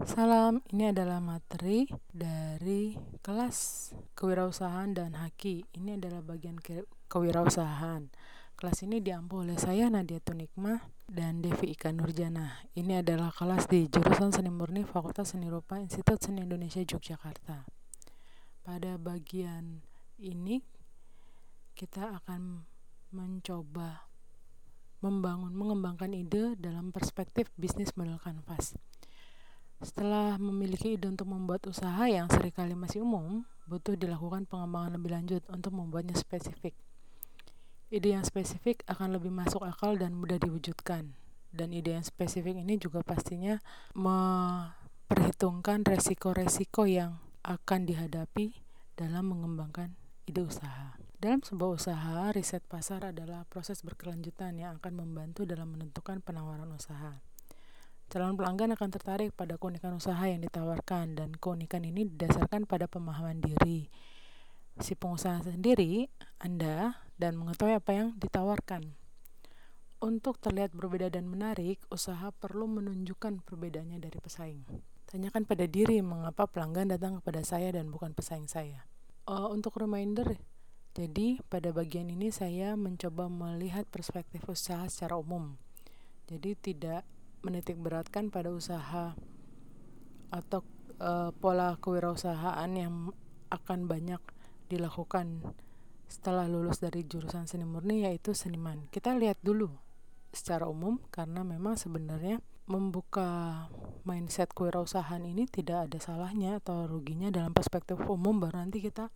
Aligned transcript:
Salam, 0.00 0.64
ini 0.72 0.88
adalah 0.88 1.20
materi 1.20 1.84
dari 2.08 2.96
kelas 3.20 3.92
kewirausahaan 4.16 4.96
dan 4.96 5.12
haki. 5.12 5.68
Ini 5.76 6.00
adalah 6.00 6.24
bagian 6.24 6.56
ke 6.56 6.88
kewirausahaan. 7.12 8.08
Kelas 8.56 8.80
ini 8.80 9.04
diampu 9.04 9.44
oleh 9.44 9.60
saya 9.60 9.92
Nadia 9.92 10.16
Tunikma 10.16 10.80
dan 11.04 11.44
Devi 11.44 11.76
Ika 11.76 11.92
Nurjana. 11.92 12.64
Ini 12.72 13.04
adalah 13.04 13.28
kelas 13.28 13.68
di 13.68 13.92
jurusan 13.92 14.32
Seni 14.32 14.48
Murni 14.48 14.88
Fakultas 14.88 15.36
Seni 15.36 15.52
Rupa 15.52 15.76
Institut 15.76 16.16
Seni 16.16 16.48
Indonesia 16.48 16.80
Yogyakarta. 16.80 17.68
Pada 18.64 18.96
bagian 18.96 19.84
ini 20.16 20.64
kita 21.76 22.24
akan 22.24 22.64
mencoba 23.12 24.08
membangun 25.04 25.52
mengembangkan 25.52 26.16
ide 26.16 26.56
dalam 26.56 26.88
perspektif 26.88 27.52
bisnis 27.60 27.92
model 28.00 28.16
kanvas. 28.16 28.80
Setelah 29.80 30.36
memiliki 30.36 31.00
ide 31.00 31.08
untuk 31.08 31.32
membuat 31.32 31.64
usaha 31.64 32.04
yang 32.04 32.28
sering 32.28 32.52
kali 32.52 32.76
masih 32.76 33.00
umum, 33.00 33.48
butuh 33.64 33.96
dilakukan 33.96 34.44
pengembangan 34.44 35.00
lebih 35.00 35.16
lanjut 35.16 35.42
untuk 35.48 35.72
membuatnya 35.72 36.12
spesifik. 36.12 36.76
Ide 37.88 38.12
yang 38.12 38.22
spesifik 38.28 38.84
akan 38.84 39.16
lebih 39.16 39.32
masuk 39.32 39.64
akal 39.64 39.96
dan 39.96 40.12
mudah 40.12 40.36
diwujudkan. 40.36 41.16
Dan 41.48 41.72
ide 41.72 41.96
yang 41.96 42.04
spesifik 42.04 42.60
ini 42.60 42.76
juga 42.76 43.00
pastinya 43.00 43.56
memperhitungkan 43.96 45.82
resiko-resiko 45.88 46.84
yang 46.84 47.16
akan 47.40 47.88
dihadapi 47.88 48.60
dalam 49.00 49.32
mengembangkan 49.32 49.96
ide 50.28 50.44
usaha. 50.44 51.00
Dalam 51.20 51.40
sebuah 51.40 51.80
usaha, 51.80 52.28
riset 52.36 52.60
pasar 52.68 53.16
adalah 53.16 53.48
proses 53.48 53.80
berkelanjutan 53.80 54.60
yang 54.60 54.76
akan 54.76 55.04
membantu 55.04 55.48
dalam 55.48 55.72
menentukan 55.72 56.20
penawaran 56.20 56.68
usaha. 56.68 57.20
Calon 58.10 58.34
pelanggan 58.34 58.74
akan 58.74 58.90
tertarik 58.90 59.30
pada 59.38 59.54
keunikan 59.54 59.94
usaha 59.94 60.18
yang 60.26 60.42
ditawarkan 60.42 61.14
dan 61.14 61.30
keunikan 61.38 61.86
ini 61.86 62.10
didasarkan 62.10 62.66
pada 62.66 62.90
pemahaman 62.90 63.38
diri 63.38 63.86
si 64.82 64.98
pengusaha 64.98 65.46
sendiri, 65.46 66.10
Anda, 66.42 66.98
dan 67.22 67.38
mengetahui 67.38 67.78
apa 67.78 67.90
yang 67.94 68.08
ditawarkan. 68.18 68.98
Untuk 70.02 70.42
terlihat 70.42 70.74
berbeda 70.74 71.12
dan 71.12 71.30
menarik, 71.30 71.78
usaha 71.86 72.34
perlu 72.34 72.66
menunjukkan 72.66 73.46
perbedaannya 73.46 74.02
dari 74.02 74.18
pesaing. 74.18 74.66
Tanyakan 75.06 75.46
pada 75.46 75.70
diri 75.70 76.02
mengapa 76.02 76.50
pelanggan 76.50 76.90
datang 76.90 77.22
kepada 77.22 77.46
saya 77.46 77.70
dan 77.78 77.94
bukan 77.94 78.10
pesaing 78.10 78.50
saya. 78.50 78.90
Uh, 79.28 79.52
untuk 79.54 79.78
reminder, 79.78 80.40
jadi 80.98 81.38
pada 81.46 81.70
bagian 81.70 82.10
ini 82.10 82.34
saya 82.34 82.74
mencoba 82.74 83.30
melihat 83.30 83.86
perspektif 83.86 84.42
usaha 84.50 84.82
secara 84.90 85.14
umum. 85.14 85.54
Jadi 86.26 86.58
tidak 86.58 87.06
menitik 87.40 87.80
beratkan 87.80 88.28
pada 88.28 88.52
usaha 88.52 89.16
atau 90.30 90.60
uh, 91.00 91.32
pola 91.34 91.74
kewirausahaan 91.80 92.70
yang 92.76 93.10
akan 93.50 93.90
banyak 93.90 94.22
dilakukan 94.70 95.42
setelah 96.06 96.46
lulus 96.46 96.82
dari 96.82 97.06
jurusan 97.06 97.46
seni 97.46 97.66
murni 97.66 98.06
yaitu 98.06 98.34
seniman. 98.34 98.86
Kita 98.90 99.14
lihat 99.14 99.38
dulu 99.42 99.70
secara 100.30 100.70
umum 100.70 101.02
karena 101.10 101.42
memang 101.42 101.74
sebenarnya 101.74 102.38
membuka 102.70 103.66
mindset 104.06 104.54
kewirausahaan 104.54 105.22
ini 105.26 105.50
tidak 105.50 105.90
ada 105.90 105.98
salahnya 105.98 106.62
atau 106.62 106.86
ruginya 106.86 107.34
dalam 107.34 107.50
perspektif 107.50 107.98
umum 108.06 108.38
baru 108.38 108.62
nanti 108.62 108.78
kita 108.78 109.10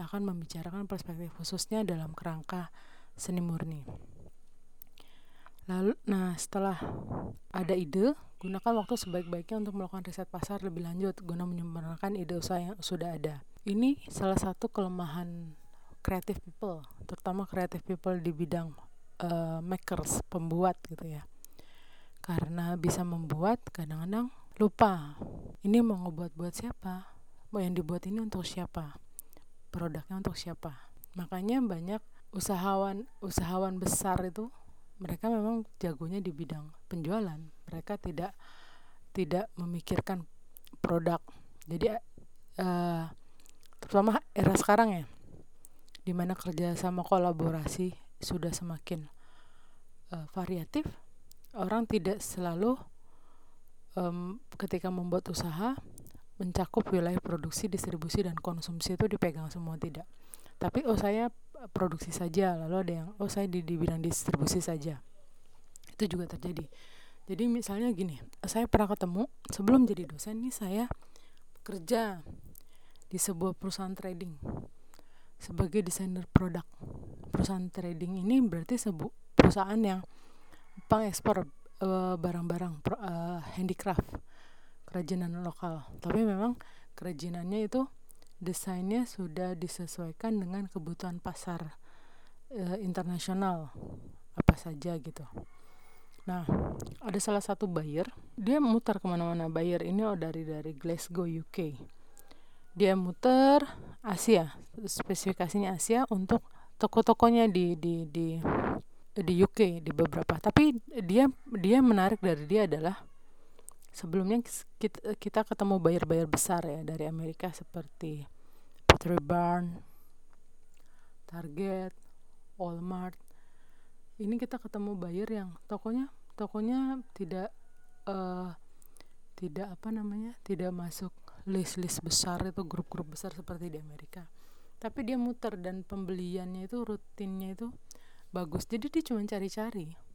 akan 0.00 0.26
membicarakan 0.26 0.88
perspektif 0.88 1.30
khususnya 1.36 1.84
dalam 1.86 2.16
kerangka 2.16 2.74
seni 3.14 3.44
murni. 3.44 3.86
Lalu, 5.70 5.94
nah 6.02 6.34
setelah 6.34 6.82
ada 7.54 7.74
ide, 7.78 8.18
gunakan 8.42 8.82
waktu 8.82 8.98
sebaik-baiknya 8.98 9.62
untuk 9.62 9.78
melakukan 9.78 10.02
riset 10.02 10.26
pasar 10.26 10.66
lebih 10.66 10.82
lanjut 10.82 11.22
guna 11.22 11.46
menyempurnakan 11.46 12.18
ide 12.18 12.42
usaha 12.42 12.58
yang 12.58 12.74
sudah 12.82 13.14
ada. 13.14 13.46
Ini 13.62 14.02
salah 14.10 14.34
satu 14.34 14.66
kelemahan 14.66 15.54
creative 16.02 16.42
people, 16.42 16.82
terutama 17.06 17.46
creative 17.46 17.86
people 17.86 18.18
di 18.18 18.34
bidang 18.34 18.74
uh, 19.22 19.62
makers, 19.62 20.26
pembuat 20.26 20.74
gitu 20.90 21.06
ya. 21.06 21.22
Karena 22.18 22.74
bisa 22.74 23.06
membuat, 23.06 23.62
kadang-kadang 23.70 24.26
lupa. 24.58 25.14
Ini 25.62 25.86
mau 25.86 26.02
ngebuat 26.02 26.34
buat 26.34 26.50
siapa? 26.50 27.14
Mau 27.54 27.62
yang 27.62 27.78
dibuat 27.78 28.10
ini 28.10 28.18
untuk 28.18 28.42
siapa? 28.42 28.98
Produknya 29.70 30.18
untuk 30.18 30.34
siapa? 30.34 30.90
Makanya 31.14 31.62
banyak 31.62 32.02
usahawan 32.30 33.10
usahawan 33.18 33.82
besar 33.82 34.22
itu 34.22 34.54
mereka 35.00 35.32
memang 35.32 35.64
jagonya 35.80 36.20
di 36.20 36.30
bidang 36.30 36.68
penjualan 36.86 37.40
mereka 37.66 37.96
tidak 37.96 38.36
tidak 39.10 39.48
memikirkan 39.56 40.28
produk 40.78 41.18
jadi 41.66 41.98
uh, 42.60 43.10
terutama 43.80 44.20
era 44.36 44.52
sekarang 44.54 45.02
ya 45.02 45.04
di 46.04 46.12
mana 46.12 46.36
kerja 46.36 46.76
sama 46.76 47.02
kolaborasi 47.02 47.96
sudah 48.20 48.52
semakin 48.52 49.08
uh, 50.12 50.28
variatif 50.36 50.84
orang 51.56 51.88
tidak 51.88 52.22
selalu 52.22 52.78
um, 53.98 54.38
ketika 54.54 54.92
membuat 54.92 55.26
usaha 55.32 55.74
mencakup 56.40 56.88
wilayah 56.88 57.20
produksi, 57.20 57.68
distribusi 57.68 58.24
dan 58.24 58.32
konsumsi 58.32 58.96
itu 58.96 59.04
dipegang 59.04 59.52
semua 59.52 59.76
tidak. 59.76 60.08
Tapi 60.60 60.84
oh 60.84 60.94
saya 61.00 61.32
produksi 61.72 62.12
saja. 62.12 62.52
Lalu 62.54 62.76
ada 62.76 62.92
yang 62.92 63.08
oh 63.16 63.32
saya 63.32 63.48
di, 63.48 63.64
di 63.64 63.80
bidang 63.80 64.04
distribusi 64.04 64.60
saja. 64.60 65.00
Itu 65.96 66.04
juga 66.04 66.28
terjadi. 66.28 66.68
Jadi 67.24 67.44
misalnya 67.48 67.88
gini 67.96 68.20
saya 68.44 68.68
pernah 68.68 68.92
ketemu 68.92 69.24
sebelum 69.48 69.88
jadi 69.88 70.04
dosen 70.04 70.44
nih 70.44 70.52
saya 70.52 70.84
kerja 71.64 72.20
di 73.10 73.18
sebuah 73.18 73.54
perusahaan 73.54 73.94
trading 73.96 74.36
sebagai 75.40 75.80
desainer 75.80 76.28
produk. 76.28 76.66
Perusahaan 77.32 77.72
trading 77.72 78.20
ini 78.20 78.44
berarti 78.44 78.76
sebuah 78.76 79.12
perusahaan 79.32 79.80
yang 79.80 80.04
pengekspor 80.90 81.48
uh, 81.80 82.14
barang-barang 82.20 82.84
uh, 82.98 83.40
handicraft 83.56 84.04
kerajinan 84.84 85.40
lokal. 85.40 85.86
Tapi 86.02 86.26
memang 86.26 86.58
kerajinannya 86.98 87.70
itu 87.70 87.86
desainnya 88.40 89.04
sudah 89.04 89.52
disesuaikan 89.52 90.40
dengan 90.40 90.64
kebutuhan 90.66 91.20
pasar 91.20 91.76
e, 92.48 92.80
internasional 92.80 93.68
apa 94.34 94.54
saja 94.56 94.96
gitu. 94.96 95.24
Nah, 96.24 96.44
ada 97.04 97.18
salah 97.20 97.44
satu 97.44 97.68
buyer, 97.68 98.08
dia 98.36 98.60
muter 98.60 98.96
ke 99.00 99.06
mana-mana. 99.08 99.52
Buyer 99.52 99.84
ini 99.84 100.04
oh 100.04 100.16
dari 100.16 100.44
dari 100.48 100.72
Glasgow 100.72 101.28
UK. 101.28 101.76
Dia 102.72 102.96
muter 102.96 103.64
Asia, 104.00 104.56
spesifikasinya 104.80 105.76
Asia 105.76 106.08
untuk 106.08 106.40
toko-tokonya 106.80 107.44
di 107.52 107.76
di 107.76 108.08
di 108.08 108.40
di 109.12 109.34
UK 109.36 109.84
di 109.84 109.92
beberapa. 109.92 110.40
Tapi 110.40 110.80
dia 111.04 111.28
dia 111.60 111.78
menarik 111.84 112.24
dari 112.24 112.48
dia 112.48 112.64
adalah 112.64 113.09
sebelumnya 113.90 114.40
kita, 114.78 115.18
kita 115.18 115.40
ketemu 115.42 115.82
buyer-buyer 115.82 116.30
besar 116.30 116.62
ya 116.66 116.80
dari 116.86 117.04
Amerika 117.06 117.50
seperti 117.50 118.24
Pottery 118.86 119.20
Barn, 119.22 119.78
Target, 121.26 121.94
Walmart. 122.58 123.18
Ini 124.20 124.36
kita 124.36 124.60
ketemu 124.60 124.98
buyer 124.98 125.28
yang 125.30 125.50
tokonya 125.64 126.12
tokonya 126.36 127.00
tidak 127.16 127.52
uh, 128.08 128.52
tidak 129.36 129.72
apa 129.72 129.88
namanya 129.88 130.36
tidak 130.44 130.68
masuk 130.72 131.12
list-list 131.48 132.04
besar 132.04 132.44
itu 132.44 132.60
grup-grup 132.68 133.16
besar 133.16 133.32
seperti 133.32 133.72
di 133.72 133.78
Amerika. 133.80 134.28
Tapi 134.80 135.04
dia 135.04 135.16
muter 135.16 135.56
dan 135.60 135.84
pembeliannya 135.84 136.68
itu 136.68 136.84
rutinnya 136.84 137.56
itu 137.56 137.72
bagus. 138.32 138.64
Jadi 138.68 138.88
dia 138.92 139.02
cuma 139.04 139.24
cari-cari 139.24 140.09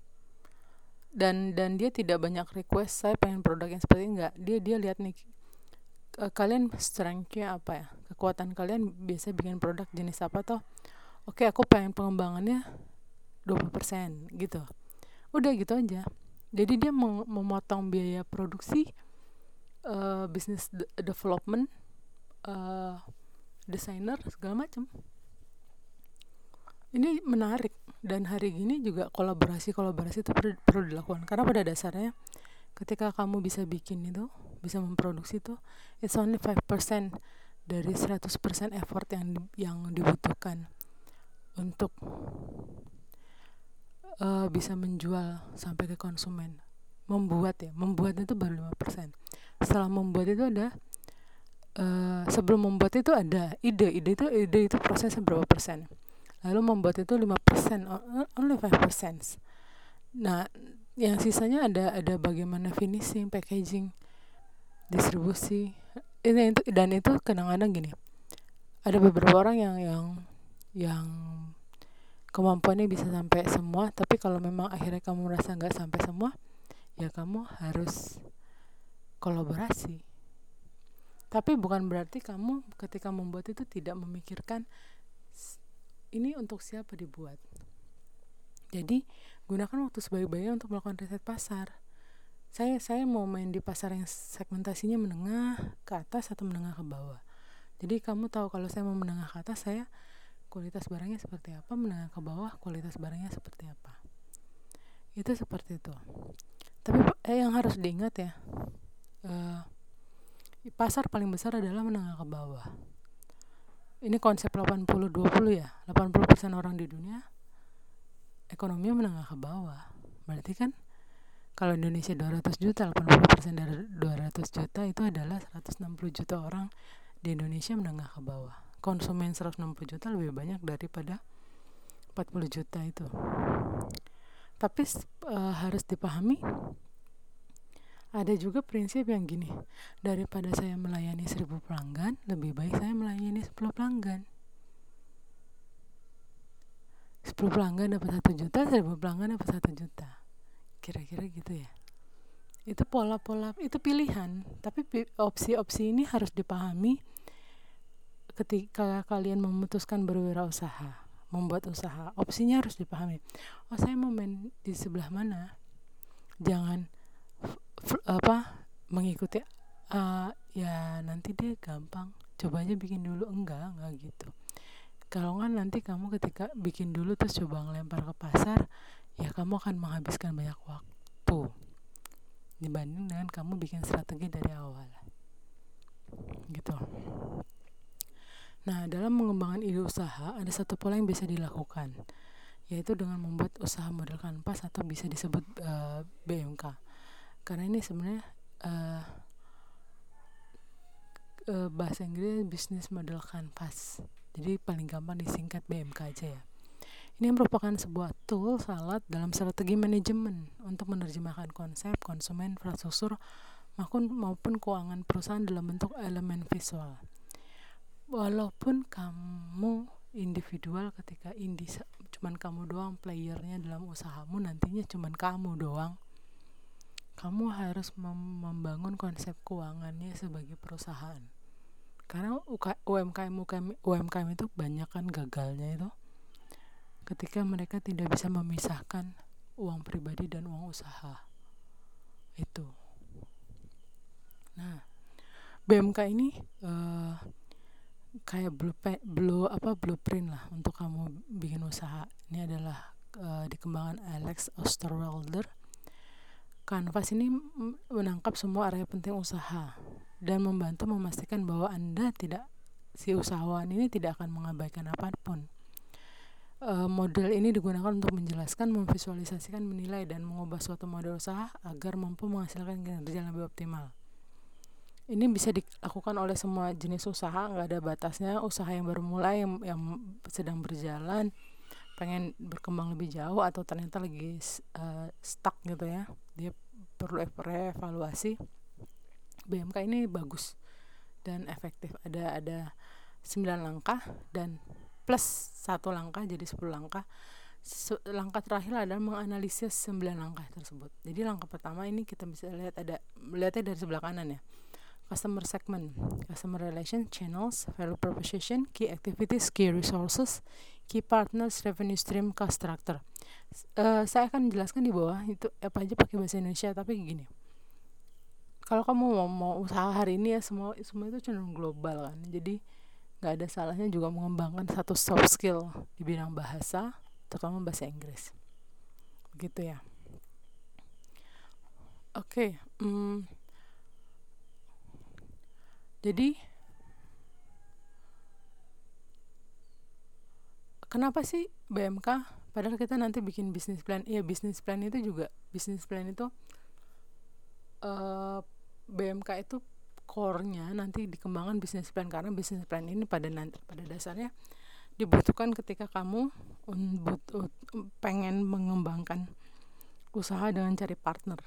dan 1.16 1.56
dan 1.56 1.80
dia 1.80 1.88
tidak 1.88 2.20
banyak 2.20 2.44
request 2.52 3.08
saya 3.08 3.16
pengen 3.16 3.40
produk 3.40 3.72
yang 3.72 3.80
seperti 3.80 4.04
enggak 4.04 4.34
dia 4.36 4.60
dia 4.60 4.76
lihat 4.76 5.00
nih 5.00 5.16
uh, 6.20 6.32
kalian 6.32 6.72
strengthnya 6.80 7.60
apa 7.60 7.72
ya? 7.76 7.88
Kekuatan 8.14 8.56
kalian 8.56 8.94
biasa 8.96 9.36
bikin 9.36 9.60
produk 9.60 9.88
jenis 9.92 10.22
apa 10.24 10.46
toh? 10.46 10.62
Oke 11.26 11.48
aku 11.50 11.66
pengen 11.66 11.92
pengembangannya 11.92 12.62
20% 13.50 14.30
gitu. 14.38 14.62
Udah 15.34 15.52
gitu 15.58 15.74
aja. 15.76 16.06
Jadi 16.56 16.74
dia 16.80 16.92
mem 16.94 17.26
memotong 17.28 17.92
biaya 17.92 18.24
produksi 18.24 18.88
uh, 19.84 20.30
de 20.30 20.86
development 21.04 21.68
uh, 22.48 23.02
desainer 23.66 24.22
segala 24.30 24.64
macam 24.64 24.88
ini 26.96 27.20
menarik 27.28 27.76
dan 28.00 28.32
hari 28.32 28.56
ini 28.56 28.80
juga 28.80 29.12
kolaborasi 29.12 29.76
kolaborasi 29.76 30.24
itu 30.24 30.32
perlu, 30.32 30.56
perlu 30.64 30.84
dilakukan. 30.96 31.28
Karena 31.28 31.44
pada 31.44 31.62
dasarnya 31.68 32.16
ketika 32.72 33.12
kamu 33.12 33.44
bisa 33.44 33.68
bikin 33.68 34.08
itu 34.08 34.32
bisa 34.64 34.80
memproduksi 34.80 35.44
itu 35.44 35.60
it's 36.00 36.16
only 36.16 36.40
5% 36.40 36.64
dari 37.66 37.94
100% 37.94 38.80
effort 38.80 39.08
yang 39.12 39.28
yang 39.60 39.78
dibutuhkan 39.92 40.70
untuk 41.60 41.92
uh, 44.24 44.48
bisa 44.48 44.80
menjual 44.80 45.44
sampai 45.60 45.92
ke 45.92 45.98
konsumen. 46.00 46.64
Membuat 47.06 47.62
ya 47.62 47.70
membuat 47.76 48.18
itu 48.18 48.34
baru 48.34 48.72
5% 48.82 49.14
setelah 49.62 49.86
membuat 49.86 50.26
itu 50.26 50.42
ada 50.42 50.74
uh, 51.78 52.24
sebelum 52.32 52.66
membuat 52.66 52.98
itu 52.98 53.12
ada 53.14 53.54
ide. 53.62 53.94
Ide 53.94 54.10
itu 54.16 54.26
ide 54.30 54.60
itu 54.72 54.78
prosesnya 54.82 55.22
berapa 55.22 55.46
persen 55.46 55.86
lalu 56.46 56.62
membuat 56.62 57.02
itu 57.02 57.18
lima 57.18 57.36
persen 57.42 57.90
only 58.38 58.56
five 58.62 58.78
percent. 58.78 59.42
Nah 60.14 60.46
yang 60.94 61.18
sisanya 61.18 61.66
ada 61.66 61.98
ada 61.98 62.16
bagaimana 62.22 62.70
finishing 62.70 63.34
packaging 63.34 63.90
distribusi. 64.94 65.74
Ini 66.22 66.54
itu 66.54 66.62
dan 66.70 66.94
itu 66.94 67.18
kadang-kadang 67.22 67.70
gini 67.74 67.92
ada 68.86 68.98
beberapa 69.02 69.42
orang 69.42 69.58
yang 69.58 69.76
yang 69.82 70.06
yang 70.78 71.06
kemampuannya 72.30 72.86
bisa 72.86 73.10
sampai 73.10 73.50
semua 73.50 73.90
tapi 73.90 74.22
kalau 74.22 74.38
memang 74.38 74.70
akhirnya 74.70 75.02
kamu 75.02 75.26
merasa 75.26 75.58
nggak 75.58 75.74
sampai 75.74 76.00
semua 76.06 76.30
ya 77.02 77.10
kamu 77.10 77.50
harus 77.60 78.22
kolaborasi. 79.18 80.06
Tapi 81.34 81.58
bukan 81.58 81.90
berarti 81.90 82.22
kamu 82.22 82.62
ketika 82.78 83.10
membuat 83.10 83.50
itu 83.50 83.66
tidak 83.66 83.98
memikirkan 83.98 84.70
ini 86.12 86.38
untuk 86.38 86.62
siapa 86.62 86.94
dibuat? 86.94 87.40
Jadi 88.74 89.06
gunakan 89.46 89.88
waktu 89.88 90.00
sebaik-baiknya 90.02 90.58
untuk 90.58 90.74
melakukan 90.74 91.00
riset 91.00 91.22
pasar. 91.22 91.80
Saya 92.52 92.80
saya 92.80 93.04
mau 93.04 93.28
main 93.28 93.52
di 93.52 93.60
pasar 93.60 93.96
yang 93.96 94.08
segmentasinya 94.08 94.96
menengah 94.96 95.78
ke 95.84 95.94
atas 95.96 96.32
atau 96.32 96.48
menengah 96.48 96.76
ke 96.76 96.84
bawah. 96.84 97.22
Jadi 97.80 98.00
kamu 98.00 98.32
tahu 98.32 98.48
kalau 98.48 98.68
saya 98.72 98.88
mau 98.88 98.96
menengah 98.96 99.28
ke 99.28 99.38
atas 99.44 99.68
saya 99.68 99.88
kualitas 100.48 100.88
barangnya 100.88 101.20
seperti 101.20 101.52
apa 101.52 101.76
menengah 101.76 102.08
ke 102.16 102.20
bawah 102.24 102.56
kualitas 102.64 102.96
barangnya 102.96 103.32
seperti 103.32 103.68
apa. 103.68 104.00
Itu 105.16 105.36
seperti 105.36 105.78
itu. 105.80 105.94
Tapi 106.84 107.00
eh, 107.28 107.44
yang 107.44 107.52
harus 107.56 107.76
diingat 107.76 108.14
ya 108.16 108.32
uh, 109.26 109.62
pasar 110.78 111.10
paling 111.10 111.30
besar 111.30 111.58
adalah 111.58 111.86
menengah 111.86 112.16
ke 112.18 112.26
bawah 112.26 112.66
ini 114.04 114.18
konsep 114.20 114.52
80-20 114.52 115.56
ya? 115.56 115.70
80% 115.88 116.52
orang 116.52 116.76
di 116.76 116.90
dunia 116.90 117.24
ekonominya 118.50 118.96
menengah 119.06 119.26
ke 119.26 119.38
bawah. 119.38 119.82
Berarti 120.26 120.54
kan 120.54 120.72
kalau 121.56 121.78
Indonesia 121.80 122.12
200 122.12 122.60
juta 122.60 122.92
80% 122.92 123.56
dari 123.56 123.88
200 123.96 124.44
juta 124.52 124.82
itu 124.84 125.02
adalah 125.08 125.40
160 125.56 125.96
juta 126.12 126.36
orang 126.44 126.68
di 127.24 127.34
Indonesia 127.34 127.74
menengah 127.74 128.12
ke 128.12 128.20
bawah. 128.22 128.56
Konsumen 128.84 129.34
160 129.34 129.64
juta 129.98 130.08
lebih 130.12 130.36
banyak 130.36 130.62
daripada 130.62 131.24
40 132.14 132.56
juta 132.60 132.80
itu. 132.84 133.08
Tapi 134.56 134.84
uh, 135.28 135.54
harus 135.64 135.84
dipahami 135.84 136.40
ada 138.16 138.32
juga 138.40 138.64
prinsip 138.64 139.12
yang 139.12 139.28
gini 139.28 139.52
daripada 140.00 140.48
saya 140.56 140.80
melayani 140.80 141.28
seribu 141.28 141.60
pelanggan 141.68 142.16
lebih 142.32 142.56
baik 142.56 142.80
saya 142.80 142.96
melayani 142.96 143.44
10 143.44 143.52
pelanggan. 143.76 144.24
10 147.28 147.36
pelanggan 147.36 148.00
dapat 148.00 148.10
satu 148.16 148.32
juta 148.32 148.60
seribu 148.72 148.96
pelanggan 148.96 149.36
dapat 149.36 149.48
satu 149.60 149.70
juta. 149.76 150.08
Kira-kira 150.80 151.28
gitu 151.28 151.60
ya. 151.60 151.68
Itu 152.64 152.88
pola-pola 152.88 153.52
itu 153.60 153.76
pilihan. 153.84 154.48
Tapi 154.64 154.88
opsi-opsi 155.20 155.92
ini 155.92 156.08
harus 156.08 156.32
dipahami 156.32 157.04
ketika 158.32 159.04
kalian 159.12 159.44
memutuskan 159.44 160.08
berwirausaha 160.08 161.04
membuat 161.36 161.68
usaha. 161.68 162.16
Opsinya 162.16 162.64
harus 162.64 162.80
dipahami. 162.80 163.20
Oh 163.68 163.76
saya 163.76 164.00
mau 164.00 164.08
main 164.08 164.56
di 164.64 164.72
sebelah 164.72 165.12
mana? 165.12 165.60
Jangan 166.40 166.95
apa 168.06 168.66
mengikuti 168.90 169.42
uh, 169.92 170.30
ya 170.56 171.00
nanti 171.04 171.36
dia 171.36 171.58
gampang. 171.60 172.14
Coba 172.36 172.64
aja 172.64 172.74
bikin 172.76 173.04
dulu. 173.04 173.28
Enggak 173.28 173.76
enggak 173.76 173.92
gitu. 174.00 174.28
Kalau 175.12 175.40
nggak 175.40 175.52
nanti 175.54 175.78
kamu 175.80 176.12
ketika 176.20 176.52
bikin 176.56 176.92
dulu 176.92 177.16
terus 177.16 177.38
coba 177.40 177.64
ngelempar 177.68 178.04
ke 178.04 178.14
pasar 178.18 178.68
ya 179.16 179.32
kamu 179.32 179.64
akan 179.64 179.76
menghabiskan 179.80 180.36
banyak 180.36 180.60
waktu 180.68 181.40
dibanding 182.60 183.08
dengan 183.12 183.28
kamu 183.28 183.60
bikin 183.60 183.84
strategi 183.84 184.28
dari 184.32 184.52
awal. 184.52 184.88
Gitu. 186.52 186.76
Nah, 188.66 188.90
dalam 188.90 189.14
mengembangkan 189.14 189.62
ide 189.62 189.78
usaha, 189.78 190.34
ada 190.34 190.50
satu 190.50 190.74
pola 190.74 190.98
yang 190.98 191.06
bisa 191.06 191.30
dilakukan, 191.30 191.94
yaitu 192.66 192.98
dengan 192.98 193.22
membuat 193.22 193.54
usaha 193.62 193.94
model 193.94 194.18
kanvas 194.18 194.66
atau 194.66 194.82
bisa 194.82 195.06
disebut 195.06 195.46
uh, 195.62 196.02
eh, 196.02 196.26
BMK. 196.26 196.64
Karena 197.46 197.70
ini 197.70 197.80
sebenarnya 197.80 198.26
uh, 198.66 199.04
uh, 201.54 201.70
bahasa 201.70 202.04
Inggris 202.04 202.44
bisnis 202.50 202.90
model 202.90 203.22
kanvas. 203.22 204.02
Jadi 204.34 204.58
paling 204.60 204.90
gampang 204.90 205.22
disingkat 205.22 205.64
BMK 205.70 206.00
aja 206.12 206.28
ya. 206.36 206.42
Ini 207.16 207.32
merupakan 207.32 207.72
sebuah 207.72 208.12
tool 208.28 208.60
salat 208.60 209.00
dalam 209.08 209.32
strategi 209.32 209.80
manajemen 209.80 210.52
untuk 210.68 210.92
menerjemahkan 210.92 211.56
konsep, 211.56 211.96
konsumen, 212.04 212.60
infrastruktur, 212.60 213.16
maupun, 213.80 214.12
maupun 214.12 214.60
keuangan 214.60 215.08
perusahaan 215.08 215.46
dalam 215.46 215.72
bentuk 215.72 215.96
elemen 215.96 216.44
visual 216.52 217.00
walaupun 218.06 218.86
kamu 218.86 219.90
individual 220.16 220.94
ketika 220.96 221.34
indi 221.36 221.68
cuman 222.16 222.38
kamu 222.40 222.70
doang 222.70 222.94
playernya 223.02 223.60
dalam 223.60 223.90
usahamu 223.90 224.40
nantinya 224.40 224.86
cuman 224.88 225.12
kamu 225.12 225.60
doang 225.60 226.00
kamu 227.16 227.56
harus 227.56 227.96
mem 227.96 228.44
membangun 228.44 229.00
konsep 229.00 229.36
keuangannya 229.48 230.12
sebagai 230.20 230.60
perusahaan. 230.60 231.24
Karena 232.06 232.38
UMKM 232.86 233.34
UMKM, 233.34 233.66
UMKM 233.82 234.28
itu 234.36 234.46
banyak 234.54 234.90
kan 234.92 235.08
gagalnya 235.08 235.80
itu. 235.80 235.90
Ketika 237.08 237.42
mereka 237.42 237.80
tidak 237.80 238.14
bisa 238.14 238.28
memisahkan 238.28 239.16
uang 239.56 239.82
pribadi 239.82 240.28
dan 240.28 240.46
uang 240.46 240.70
usaha. 240.70 241.26
Itu. 242.36 242.68
Nah 244.60 244.84
BMK 245.66 246.00
ini 246.14 246.30
uh, 246.62 247.18
kayak 248.22 248.54
blue 248.54 248.76
blue 249.02 249.50
apa 249.50 249.74
blueprint 249.74 250.30
lah 250.30 250.44
untuk 250.52 250.76
kamu 250.76 251.10
bikin 251.32 251.64
usaha. 251.64 252.06
Ini 252.30 252.46
adalah 252.46 252.94
uh, 253.18 253.50
dikembangkan 253.50 254.04
Alex 254.20 254.52
Osterwalder 254.60 255.48
Canvas 256.66 257.14
ini 257.14 257.30
menangkap 257.94 258.34
semua 258.34 258.74
area 258.74 258.90
penting 258.90 259.14
usaha 259.14 259.78
dan 260.18 260.42
membantu 260.42 260.90
memastikan 260.90 261.46
bahwa 261.46 261.70
anda 261.70 262.10
tidak 262.10 262.50
si 262.98 263.14
usahawan 263.14 263.70
ini 263.70 263.86
tidak 263.86 264.18
akan 264.18 264.34
mengabaikan 264.34 264.90
apa 264.90 265.14
pun. 265.22 265.46
Uh, 266.66 266.90
model 266.90 267.30
ini 267.30 267.54
digunakan 267.54 267.94
untuk 267.94 268.18
menjelaskan, 268.18 268.74
memvisualisasikan, 268.74 269.62
menilai, 269.62 270.10
dan 270.10 270.26
mengubah 270.26 270.58
suatu 270.58 270.90
model 270.90 271.22
usaha 271.22 271.54
agar 271.62 271.94
mampu 272.02 272.26
menghasilkan 272.26 272.82
kinerja 272.82 273.22
yang 273.22 273.30
lebih 273.30 273.46
optimal. 273.46 273.94
Ini 275.06 275.30
bisa 275.30 275.54
dilakukan 275.54 276.18
oleh 276.18 276.34
semua 276.34 276.74
jenis 276.74 277.06
usaha 277.06 277.46
nggak 277.46 277.70
ada 277.70 277.78
batasnya. 277.78 278.42
Usaha 278.42 278.66
yang 278.74 278.90
baru 278.90 279.06
mulai 279.06 279.46
yang, 279.46 279.62
yang 279.62 279.80
sedang 280.26 280.66
berjalan 280.66 281.30
pengen 282.02 282.34
berkembang 282.42 282.98
lebih 282.98 283.14
jauh 283.14 283.46
atau 283.46 283.62
ternyata 283.62 284.02
lagi 284.02 284.42
uh, 284.82 285.08
stuck 285.22 285.62
gitu 285.62 285.86
ya 285.86 286.10
dia 286.36 286.52
perlu 286.96 287.24
evaluasi 287.24 288.38
BMK 289.46 289.78
ini 289.86 290.08
bagus 290.10 290.60
dan 291.26 291.50
efektif. 291.50 291.96
Ada 292.06 292.40
ada 292.40 292.58
9 293.26 293.42
langkah 293.66 294.02
dan 294.30 294.62
plus 295.06 295.24
satu 295.66 295.90
langkah 295.90 296.22
jadi 296.26 296.46
10 296.46 296.62
langkah. 296.70 297.06
Langkah 298.06 298.46
terakhir 298.46 298.86
adalah 298.86 299.02
menganalisis 299.02 299.74
9 299.90 300.14
langkah 300.14 300.46
tersebut. 300.54 300.94
Jadi 301.02 301.26
langkah 301.26 301.50
pertama 301.50 301.90
ini 301.90 302.06
kita 302.06 302.30
bisa 302.30 302.46
lihat 302.54 302.78
ada 302.78 303.02
melihatnya 303.18 303.74
dari 303.74 303.78
sebelah 303.82 304.02
kanan 304.02 304.38
ya. 304.38 304.40
Customer 305.06 305.46
segment, 305.46 305.94
customer 306.26 306.58
relation, 306.58 307.06
channels, 307.14 307.70
value 307.78 307.98
proposition, 307.98 308.66
key 308.74 308.90
activities, 308.90 309.54
key 309.54 309.70
resources, 309.70 310.42
key 310.90 311.02
partners, 311.02 311.62
revenue 311.62 311.98
stream, 311.98 312.34
cost 312.34 312.58
structure. 312.58 313.02
Uh, 313.80 314.04
saya 314.04 314.28
akan 314.28 314.52
menjelaskan 314.52 314.84
di 314.84 314.92
bawah 314.92 315.24
itu 315.24 315.48
apa 315.64 315.88
aja 315.88 315.96
pakai 315.96 316.16
bahasa 316.20 316.36
Indonesia 316.36 316.76
tapi 316.76 317.00
gini. 317.00 317.26
Kalau 318.66 318.84
kamu 318.84 319.16
mau, 319.16 319.30
mau 319.32 319.54
usaha 319.64 319.94
hari 319.96 320.20
ini 320.20 320.36
ya 320.36 320.42
semua 320.44 320.76
semua 320.84 321.08
itu 321.08 321.24
cenderung 321.24 321.56
global 321.56 322.12
kan. 322.12 322.20
Jadi 322.28 322.60
nggak 323.24 323.34
ada 323.40 323.48
salahnya 323.48 323.88
juga 323.88 324.12
mengembangkan 324.12 324.68
satu 324.68 324.92
soft 324.92 325.32
skill 325.32 325.72
di 325.96 326.04
bidang 326.04 326.36
bahasa, 326.36 327.00
terutama 327.32 327.64
bahasa 327.64 327.88
Inggris. 327.88 328.36
Begitu 329.32 329.72
ya. 329.72 329.80
Oke, 332.16 332.60
okay, 332.60 332.84
um, 332.84 333.28
jadi 336.00 336.40
kenapa 340.88 341.26
sih 341.28 341.52
BMK 341.68 342.24
padahal 342.56 342.80
kita 342.80 342.96
nanti 342.96 343.20
bikin 343.20 343.52
bisnis 343.52 343.84
plan 343.84 344.00
iya 344.08 344.24
bisnis 344.24 344.64
plan 344.64 344.80
itu 344.80 344.96
juga 345.04 345.28
bisnis 345.52 345.84
plan 345.84 346.08
itu 346.08 346.32
uh, 347.84 348.40
BMK 348.88 349.30
itu 349.44 349.60
core-nya 350.08 350.72
nanti 350.72 351.04
dikembangkan 351.12 351.60
bisnis 351.60 351.92
plan 351.92 352.08
karena 352.08 352.32
bisnis 352.32 352.64
plan 352.64 352.88
ini 352.88 353.04
pada 353.04 353.28
nanti 353.28 353.60
pada 353.68 353.84
dasarnya 353.84 354.32
dibutuhkan 354.96 355.52
ketika 355.52 355.92
kamu 355.92 356.32
pengen 358.00 358.48
mengembangkan 358.48 359.28
usaha 360.16 360.48
dengan 360.56 360.72
cari 360.80 360.96
partner. 360.96 361.40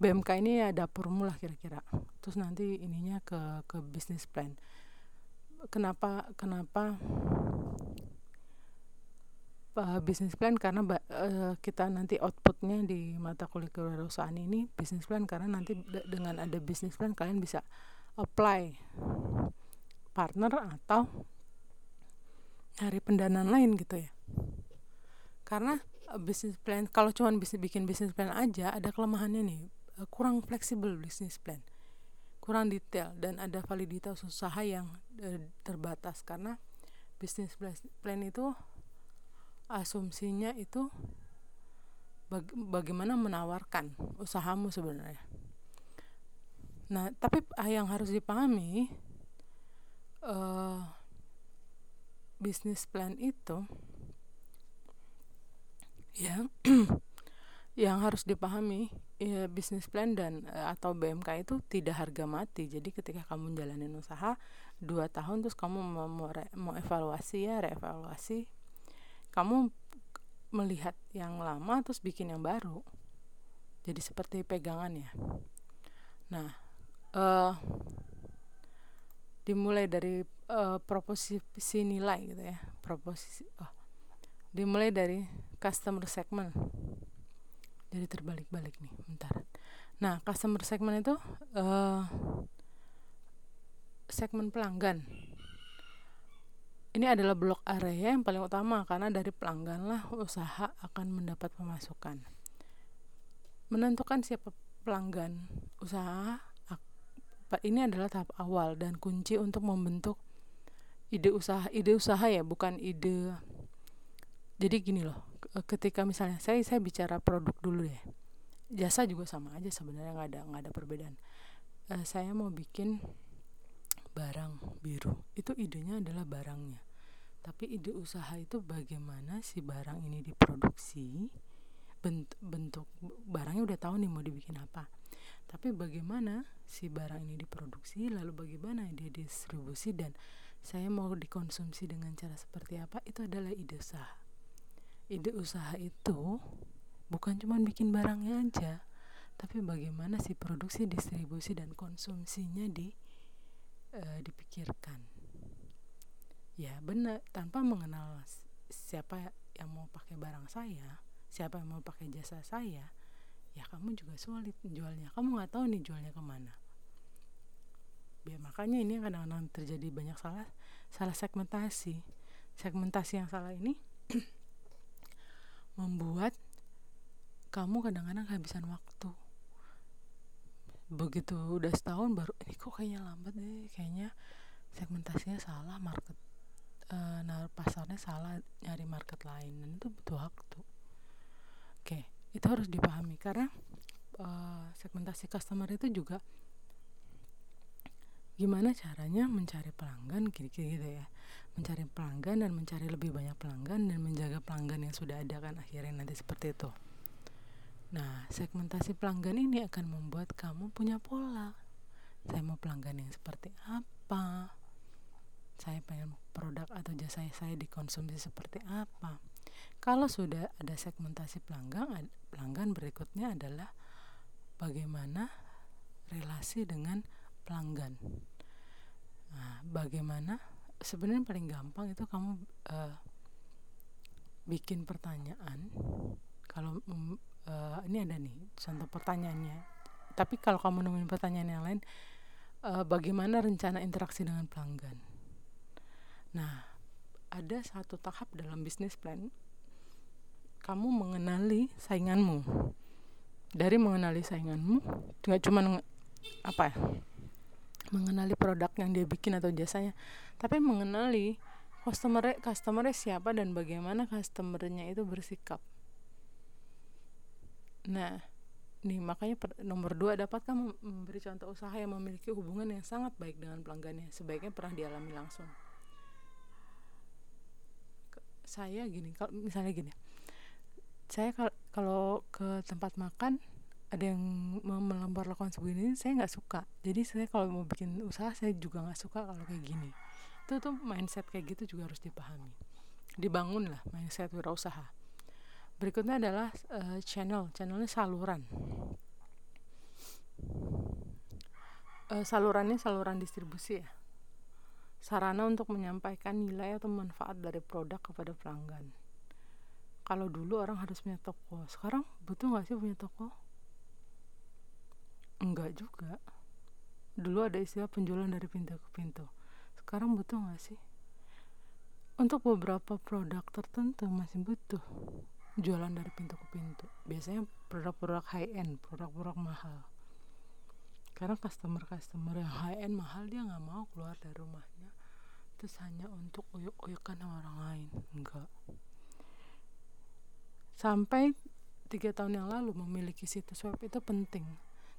BMK 0.00 0.28
ini 0.38 0.62
ada 0.62 0.86
formula 0.86 1.34
kira-kira. 1.36 1.82
Terus 2.22 2.38
nanti 2.38 2.78
ininya 2.78 3.18
ke 3.20 3.66
ke 3.66 3.82
bisnis 3.82 4.24
plan. 4.30 4.54
Kenapa 5.68 6.30
kenapa 6.38 6.96
uh, 9.76 10.00
bisnis 10.02 10.34
plan? 10.34 10.56
Karena 10.58 10.82
uh, 10.82 11.54
kita 11.60 11.86
nanti 11.86 12.18
outputnya 12.18 12.82
di 12.82 13.14
mata 13.20 13.46
kuliah 13.46 13.70
kewirausahaan 13.70 14.34
ini 14.34 14.66
bisnis 14.74 15.06
plan. 15.06 15.28
Karena 15.28 15.60
nanti 15.60 15.78
dengan 16.08 16.42
ada 16.42 16.58
bisnis 16.58 16.96
plan 16.98 17.14
kalian 17.14 17.38
bisa 17.38 17.62
apply 18.18 18.74
partner 20.10 20.52
atau 20.80 21.06
cari 22.74 22.98
pendanaan 22.98 23.52
lain 23.52 23.76
gitu 23.76 24.00
ya. 24.00 24.10
Karena 25.46 25.78
uh, 26.10 26.20
bisnis 26.20 26.58
plan 26.58 26.88
kalau 26.90 27.14
cuma 27.14 27.30
bisa 27.36 27.60
bikin 27.60 27.86
bisnis 27.86 28.10
plan 28.16 28.32
aja 28.32 28.74
ada 28.74 28.90
kelemahannya 28.90 29.42
nih. 29.46 29.62
Uh, 30.00 30.08
kurang 30.10 30.42
fleksibel 30.42 30.96
bisnis 30.98 31.38
plan. 31.38 31.62
Kurang 32.40 32.72
detail 32.72 33.12
dan 33.20 33.36
ada 33.36 33.60
validitas 33.62 34.24
usaha 34.26 34.64
yang 34.64 34.98
uh, 35.20 35.40
terbatas. 35.62 36.24
Karena 36.24 36.56
bisnis 37.20 37.52
plan 38.00 38.20
itu 38.24 38.56
asumsinya 39.70 40.50
itu 40.58 40.90
baga 42.30 42.50
bagaimana 42.54 43.18
menawarkan 43.18 43.94
usahamu 44.18 44.70
sebenarnya. 44.70 45.22
Nah, 46.90 47.10
tapi 47.18 47.42
yang 47.70 47.86
harus 47.86 48.10
dipahami 48.10 48.90
uh, 50.26 50.82
bisnis 52.42 52.86
plan 52.86 53.14
itu 53.18 53.66
yang 56.18 56.50
yang 57.78 58.02
harus 58.02 58.26
dipahami 58.26 58.90
ya, 59.22 59.46
bisnis 59.46 59.86
plan 59.86 60.18
dan 60.18 60.46
atau 60.50 60.94
BMK 60.94 61.46
itu 61.46 61.54
tidak 61.70 61.98
harga 61.98 62.26
mati. 62.26 62.66
Jadi 62.66 62.90
ketika 62.90 63.22
kamu 63.26 63.54
jalanin 63.54 63.94
usaha 63.94 64.34
dua 64.82 65.06
tahun 65.06 65.46
terus 65.46 65.54
kamu 65.54 65.78
mau, 65.82 66.10
mau, 66.10 66.30
mau 66.58 66.74
evaluasi 66.74 67.46
ya 67.46 67.62
reevaluasi 67.62 68.59
kamu 69.30 69.70
melihat 70.50 70.98
yang 71.14 71.38
lama 71.38 71.78
terus 71.86 72.02
bikin 72.02 72.34
yang 72.34 72.42
baru 72.42 72.82
jadi 73.86 74.02
seperti 74.02 74.42
pegangan 74.42 74.92
ya. 74.92 75.10
Nah 76.34 76.48
uh, 77.14 77.54
dimulai 79.46 79.86
dari 79.86 80.22
uh, 80.50 80.78
proposisi 80.82 81.80
nilai 81.86 82.20
gitu 82.26 82.42
ya 82.44 82.58
proposisi 82.82 83.46
oh, 83.62 83.72
dimulai 84.50 84.90
dari 84.90 85.22
customer 85.62 86.06
segment 86.10 86.54
jadi 87.90 88.06
terbalik-balik 88.06 88.74
nih 88.78 88.92
bentar. 89.06 89.34
Nah 89.98 90.22
customer 90.22 90.62
segment 90.62 91.02
itu 91.02 91.14
uh, 91.58 92.06
segmen 94.10 94.50
pelanggan 94.50 95.06
ini 96.90 97.06
adalah 97.06 97.38
blok 97.38 97.62
area 97.62 98.10
yang 98.14 98.26
paling 98.26 98.42
utama 98.42 98.82
karena 98.82 99.10
dari 99.14 99.30
pelanggan 99.30 99.86
lah 99.86 100.02
usaha 100.10 100.74
akan 100.82 101.06
mendapat 101.22 101.54
pemasukan. 101.54 102.18
Menentukan 103.70 104.26
siapa 104.26 104.50
pelanggan 104.82 105.46
usaha 105.78 106.42
ini 107.66 107.82
adalah 107.82 108.06
tahap 108.06 108.30
awal 108.38 108.78
dan 108.78 108.94
kunci 108.94 109.34
untuk 109.34 109.66
membentuk 109.66 110.14
ide 111.10 111.34
usaha 111.34 111.66
ide 111.74 111.98
usaha 111.98 112.22
ya 112.30 112.46
bukan 112.46 112.78
ide. 112.78 113.34
Jadi 114.62 114.76
gini 114.78 115.02
loh 115.02 115.18
ketika 115.66 116.06
misalnya 116.06 116.38
saya 116.38 116.62
saya 116.62 116.78
bicara 116.78 117.18
produk 117.18 117.54
dulu 117.58 117.86
ya. 117.86 118.02
Jasa 118.70 119.02
juga 119.02 119.26
sama 119.26 119.50
aja 119.58 119.66
sebenarnya 119.66 120.14
nggak 120.14 120.28
ada 120.30 120.40
nggak 120.46 120.60
ada 120.62 120.70
perbedaan. 120.70 121.14
Uh, 121.90 122.06
saya 122.06 122.30
mau 122.30 122.54
bikin 122.54 123.02
barang 124.14 124.80
biru. 124.82 125.26
Itu 125.34 125.54
idenya 125.54 126.02
adalah 126.02 126.26
barangnya. 126.26 126.82
Tapi 127.40 127.72
ide 127.72 127.96
usaha 127.96 128.36
itu 128.36 128.60
bagaimana 128.60 129.40
si 129.40 129.64
barang 129.64 130.04
ini 130.04 130.20
diproduksi 130.20 131.32
bentuk, 132.00 132.36
bentuk 132.40 132.86
barangnya 133.24 133.64
udah 133.64 133.78
tahu 133.80 133.94
nih 133.96 134.10
mau 134.12 134.20
dibikin 134.20 134.60
apa. 134.60 134.88
Tapi 135.48 135.72
bagaimana 135.72 136.44
si 136.68 136.92
barang 136.92 137.24
ini 137.24 137.40
diproduksi 137.40 138.12
lalu 138.12 138.46
bagaimana 138.46 138.86
dia 138.92 139.08
distribusi 139.08 139.96
dan 139.96 140.12
saya 140.60 140.92
mau 140.92 141.08
dikonsumsi 141.16 141.88
dengan 141.88 142.12
cara 142.12 142.36
seperti 142.36 142.76
apa 142.76 143.00
itu 143.08 143.24
adalah 143.24 143.50
ide 143.50 143.80
usaha. 143.80 144.20
Ide 145.08 145.32
usaha 145.32 145.74
itu 145.80 146.38
bukan 147.10 147.40
cuma 147.40 147.58
bikin 147.58 147.90
barangnya 147.90 148.34
aja 148.46 148.74
tapi 149.40 149.64
bagaimana 149.64 150.20
si 150.20 150.36
produksi 150.36 150.84
distribusi 150.84 151.56
dan 151.56 151.72
konsumsinya 151.72 152.68
di 152.68 152.92
uh, 153.94 154.18
dipikirkan. 154.22 155.00
Ya 156.60 156.76
benar 156.84 157.24
tanpa 157.32 157.64
mengenal 157.64 158.20
siapa 158.68 159.32
yang 159.56 159.72
mau 159.72 159.88
pakai 159.90 160.14
barang 160.14 160.46
saya 160.46 161.00
siapa 161.30 161.62
yang 161.62 161.78
mau 161.78 161.82
pakai 161.82 162.10
jasa 162.10 162.42
saya 162.42 162.90
ya 163.54 163.64
kamu 163.70 163.98
juga 163.98 164.14
sulit 164.18 164.54
jualnya. 164.62 165.10
Kamu 165.14 165.38
nggak 165.38 165.50
tahu 165.54 165.64
nih 165.70 165.82
jualnya 165.82 166.12
ke 166.14 166.22
mana. 166.22 166.54
Ya 168.28 168.36
makanya 168.36 168.78
ini 168.78 169.00
kadang-kadang 169.00 169.48
terjadi 169.50 169.88
banyak 169.88 170.18
salah 170.20 170.46
salah 170.92 171.16
segmentasi. 171.16 172.02
Segmentasi 172.60 173.24
yang 173.24 173.28
salah 173.30 173.56
ini 173.56 173.78
membuat 175.80 176.36
kamu 177.50 177.90
kadang-kadang 177.90 178.28
kehabisan 178.28 178.68
waktu 178.68 179.10
begitu 180.90 181.38
udah 181.38 181.70
setahun 181.70 182.10
baru 182.12 182.32
ini 182.42 182.54
kok 182.58 182.74
kayaknya 182.74 182.98
lambat 183.06 183.34
deh 183.38 183.70
kayaknya 183.70 184.10
segmentasinya 184.74 185.38
salah 185.38 185.78
market 185.78 186.18
uh, 186.90 187.20
nah 187.24 187.46
pasarnya 187.54 187.98
salah 187.98 188.38
nyari 188.62 188.84
market 188.86 189.22
lain. 189.22 189.62
Dan 189.62 189.70
itu 189.78 189.86
butuh 189.88 190.18
waktu. 190.18 190.60
Oke 191.80 192.00
itu 192.30 192.46
harus 192.46 192.70
dipahami 192.70 193.18
karena 193.18 193.50
uh, 194.22 194.70
segmentasi 194.78 195.26
customer 195.26 195.66
itu 195.66 195.90
juga 195.90 196.22
gimana 198.38 198.70
caranya 198.70 199.26
mencari 199.26 199.74
pelanggan 199.74 200.30
kira-kira 200.30 200.66
gitu 200.78 200.88
ya. 201.02 201.06
Mencari 201.58 201.84
pelanggan 201.90 202.46
dan 202.46 202.50
mencari 202.54 202.86
lebih 202.86 203.10
banyak 203.10 203.34
pelanggan 203.38 203.90
dan 203.90 203.98
menjaga 203.98 204.38
pelanggan 204.42 204.86
yang 204.86 204.94
sudah 204.94 205.18
ada 205.18 205.42
kan 205.42 205.58
akhirnya 205.58 205.92
nanti 205.92 206.14
seperti 206.14 206.54
itu 206.54 206.70
Nah, 207.90 208.22
segmentasi 208.30 208.94
pelanggan 208.94 209.34
ini 209.34 209.66
akan 209.66 209.90
membuat 209.90 210.30
kamu 210.38 210.70
punya 210.70 211.02
pola. 211.02 211.50
Saya 212.22 212.38
mau 212.46 212.54
pelanggan 212.54 213.02
yang 213.02 213.10
seperti 213.10 213.50
apa? 213.66 214.54
Saya 215.58 215.82
pengen 215.82 216.14
produk 216.30 216.70
atau 216.70 216.94
jasa 216.94 217.26
saya 217.34 217.58
dikonsumsi 217.58 218.14
seperti 218.14 218.62
apa? 218.70 219.18
Kalau 219.82 220.06
sudah 220.06 220.54
ada 220.62 220.74
segmentasi 220.78 221.42
pelanggan, 221.42 222.06
pelanggan 222.30 222.70
berikutnya 222.78 223.34
adalah 223.34 223.74
bagaimana 224.54 225.26
relasi 226.14 226.62
dengan 226.62 227.02
pelanggan. 227.42 227.98
Nah, 229.34 229.66
bagaimana 229.66 230.38
sebenarnya 230.78 231.26
paling 231.26 231.46
gampang 231.50 231.90
itu 231.90 232.06
kamu 232.06 232.38
uh, 232.70 232.94
bikin 234.46 234.86
pertanyaan 234.86 235.74
kalau 236.46 236.78
uh, 237.48 237.80
ini 237.88 238.04
ada 238.04 238.16
nih 238.20 238.52
contoh 238.58 238.88
pertanyaannya. 238.90 239.56
Tapi 240.18 240.34
kalau 240.36 240.60
kamu 240.60 240.84
nemuin 240.84 241.08
pertanyaan 241.08 241.48
yang 241.48 241.62
lain 241.64 241.80
uh, 242.66 242.84
bagaimana 242.84 243.40
rencana 243.40 243.80
interaksi 243.80 244.26
dengan 244.26 244.44
pelanggan? 244.50 244.98
Nah 246.36 246.66
ada 247.30 247.58
satu 247.62 247.96
tahap 247.96 248.28
dalam 248.36 248.60
bisnis 248.66 248.98
plan. 248.98 249.30
Kamu 250.60 250.92
mengenali 250.92 251.72
sainganmu. 251.80 252.44
Dari 253.50 253.76
mengenali 253.80 254.20
sainganmu 254.20 254.76
nggak 255.24 255.42
cuma 255.42 255.80
apa 256.44 256.70
ya 256.70 256.76
mengenali 257.90 258.38
produk 258.38 258.70
yang 258.78 258.94
dia 258.94 259.04
bikin 259.04 259.36
atau 259.36 259.50
jasanya 259.50 259.92
tapi 260.38 260.62
mengenali 260.62 261.36
customer 261.82 262.38
customernya 262.38 262.94
siapa 262.94 263.34
dan 263.34 263.50
bagaimana 263.56 264.06
customernya 264.06 264.86
itu 264.92 265.02
bersikap 265.02 265.58
Nah, 267.88 268.20
nih 268.84 269.00
makanya 269.00 269.36
per, 269.40 269.56
nomor 269.64 269.96
dua 269.96 270.16
dapatkah 270.16 270.52
memberi 270.52 271.20
contoh 271.20 271.52
usaha 271.52 271.72
yang 271.72 271.96
memiliki 271.96 272.28
hubungan 272.28 272.68
yang 272.68 272.84
sangat 272.84 273.16
baik 273.16 273.40
dengan 273.40 273.64
pelanggannya 273.64 274.12
sebaiknya 274.12 274.52
pernah 274.52 274.76
dialami 274.76 275.12
langsung. 275.16 275.48
Saya 278.44 278.84
gini, 278.84 279.16
kalau 279.16 279.32
misalnya 279.32 279.72
gini, 279.72 279.92
saya 281.08 281.32
kalau 281.72 282.26
ke 282.28 282.60
tempat 282.66 282.98
makan 283.00 283.40
ada 283.90 284.04
yang 284.06 284.20
melempar 284.62 285.26
lakukan 285.26 285.50
begini 285.58 285.96
saya 285.96 286.20
nggak 286.22 286.30
suka. 286.30 286.60
Jadi 286.84 287.00
saya 287.02 287.26
kalau 287.26 287.50
mau 287.50 287.64
bikin 287.66 287.98
usaha 288.06 288.30
saya 288.36 288.52
juga 288.54 288.84
nggak 288.84 288.98
suka 288.98 289.24
kalau 289.24 289.44
kayak 289.48 289.64
gini. 289.66 289.90
Itu 290.46 290.62
tuh 290.62 290.76
mindset 290.82 291.26
kayak 291.26 291.56
gitu 291.56 291.74
juga 291.76 291.90
harus 291.90 291.98
dipahami. 291.98 292.54
Dibangun 293.18 293.70
lah 293.70 293.82
mindset 293.90 294.30
wirausaha 294.30 294.99
berikutnya 295.80 296.20
adalah 296.20 296.52
uh, 296.76 297.00
channel. 297.00 297.48
Channelnya 297.56 297.88
saluran. 297.88 298.44
Uh, 302.12 302.20
salurannya 302.20 302.76
saluran 302.76 303.16
distribusi 303.16 303.80
ya. 303.80 303.88
Sarana 305.00 305.48
untuk 305.48 305.72
menyampaikan 305.72 306.36
nilai 306.44 306.76
atau 306.76 306.92
manfaat 306.92 307.40
dari 307.40 307.64
produk 307.64 307.96
kepada 307.96 308.36
pelanggan. 308.36 308.92
Kalau 310.04 310.28
dulu 310.28 310.60
orang 310.60 310.76
harus 310.76 311.00
punya 311.00 311.16
toko. 311.16 311.64
Sekarang 311.64 312.04
butuh 312.28 312.52
nggak 312.52 312.68
sih 312.68 312.76
punya 312.76 312.96
toko? 313.00 313.32
Enggak 315.40 315.72
juga. 315.80 316.20
Dulu 317.16 317.48
ada 317.48 317.56
istilah 317.56 317.88
penjualan 317.88 318.28
dari 318.28 318.44
pintu 318.44 318.76
ke 318.76 318.88
pintu. 318.92 319.24
Sekarang 319.80 320.12
butuh 320.12 320.36
nggak 320.36 320.60
sih? 320.60 320.76
Untuk 322.20 322.44
beberapa 322.44 323.00
produk 323.00 323.40
tertentu 323.48 324.04
masih 324.04 324.44
butuh 324.44 324.84
jualan 325.58 325.90
dari 325.90 326.10
pintu 326.14 326.38
ke 326.38 326.46
pintu 326.54 326.86
biasanya 327.08 327.42
produk-produk 327.66 328.24
high 328.30 328.50
end 328.54 328.78
produk-produk 328.84 329.34
mahal 329.34 329.78
karena 331.16 331.36
customer-customer 331.36 332.38
yang 332.38 332.52
high 332.62 332.78
end 332.80 332.94
mahal 332.94 333.26
dia 333.26 333.42
nggak 333.42 333.64
mau 333.64 333.88
keluar 333.90 334.14
dari 334.20 334.34
rumahnya 334.38 334.92
terus 335.58 335.76
hanya 335.82 336.06
untuk 336.08 336.46
uyuk-uyukan 336.54 337.18
sama 337.18 337.42
orang 337.44 337.56
lain 337.60 337.90
enggak 338.16 338.48
Sampai 340.80 341.36
tiga 341.92 342.08
tahun 342.16 342.40
yang 342.40 342.48
lalu 342.48 342.72
memiliki 342.72 343.28
situs 343.28 343.60
web 343.68 343.76
itu 343.84 344.00
penting. 344.00 344.48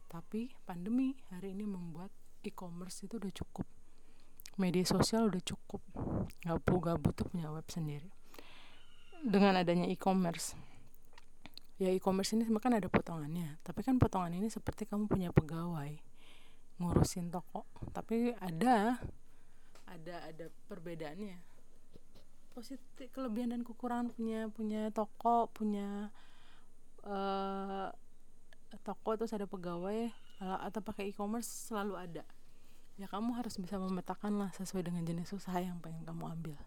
Tapi 0.06 0.54
pandemi 0.62 1.18
hari 1.34 1.58
ini 1.58 1.66
membuat 1.66 2.14
e-commerce 2.46 3.02
itu 3.02 3.18
udah 3.18 3.34
cukup. 3.34 3.66
Media 4.62 4.86
sosial 4.86 5.34
udah 5.34 5.42
cukup. 5.42 5.82
Gak, 6.46 6.62
gak 6.62 6.98
butuh 7.02 7.26
punya 7.26 7.50
web 7.50 7.66
sendiri. 7.66 8.14
Dengan 9.22 9.58
adanya 9.58 9.86
e-commerce. 9.88 10.58
Ya 11.82 11.90
e-commerce 11.94 12.34
ini 12.34 12.46
kan 12.58 12.74
ada 12.74 12.90
potongannya. 12.90 13.62
Tapi 13.62 13.82
kan 13.86 13.98
potongan 14.02 14.34
ini 14.34 14.50
seperti 14.50 14.86
kamu 14.90 15.10
punya 15.10 15.30
pegawai 15.34 15.94
ngurusin 16.82 17.30
toko. 17.30 17.66
Tapi 17.94 18.34
ada 18.38 18.98
ada 19.92 20.16
ada 20.24 20.46
perbedaannya 20.72 21.52
positif 22.52 23.08
kelebihan 23.16 23.56
dan 23.56 23.62
kekurangan 23.64 24.12
punya 24.12 24.52
punya 24.52 24.92
toko 24.92 25.48
punya 25.56 26.12
uh, 27.08 27.88
toko 28.84 29.16
terus 29.16 29.32
ada 29.32 29.48
pegawai 29.48 30.12
atau 30.42 30.82
pakai 30.82 31.14
e-commerce 31.14 31.70
selalu 31.70 31.96
ada 32.02 32.24
ya 32.98 33.06
kamu 33.06 33.38
harus 33.38 33.56
bisa 33.62 33.78
memetakan 33.78 34.42
lah 34.42 34.50
sesuai 34.58 34.90
dengan 34.90 35.06
jenis 35.06 35.32
usaha 35.32 35.58
yang 35.62 35.78
pengen 35.80 36.02
kamu 36.02 36.34
ambil 36.34 36.58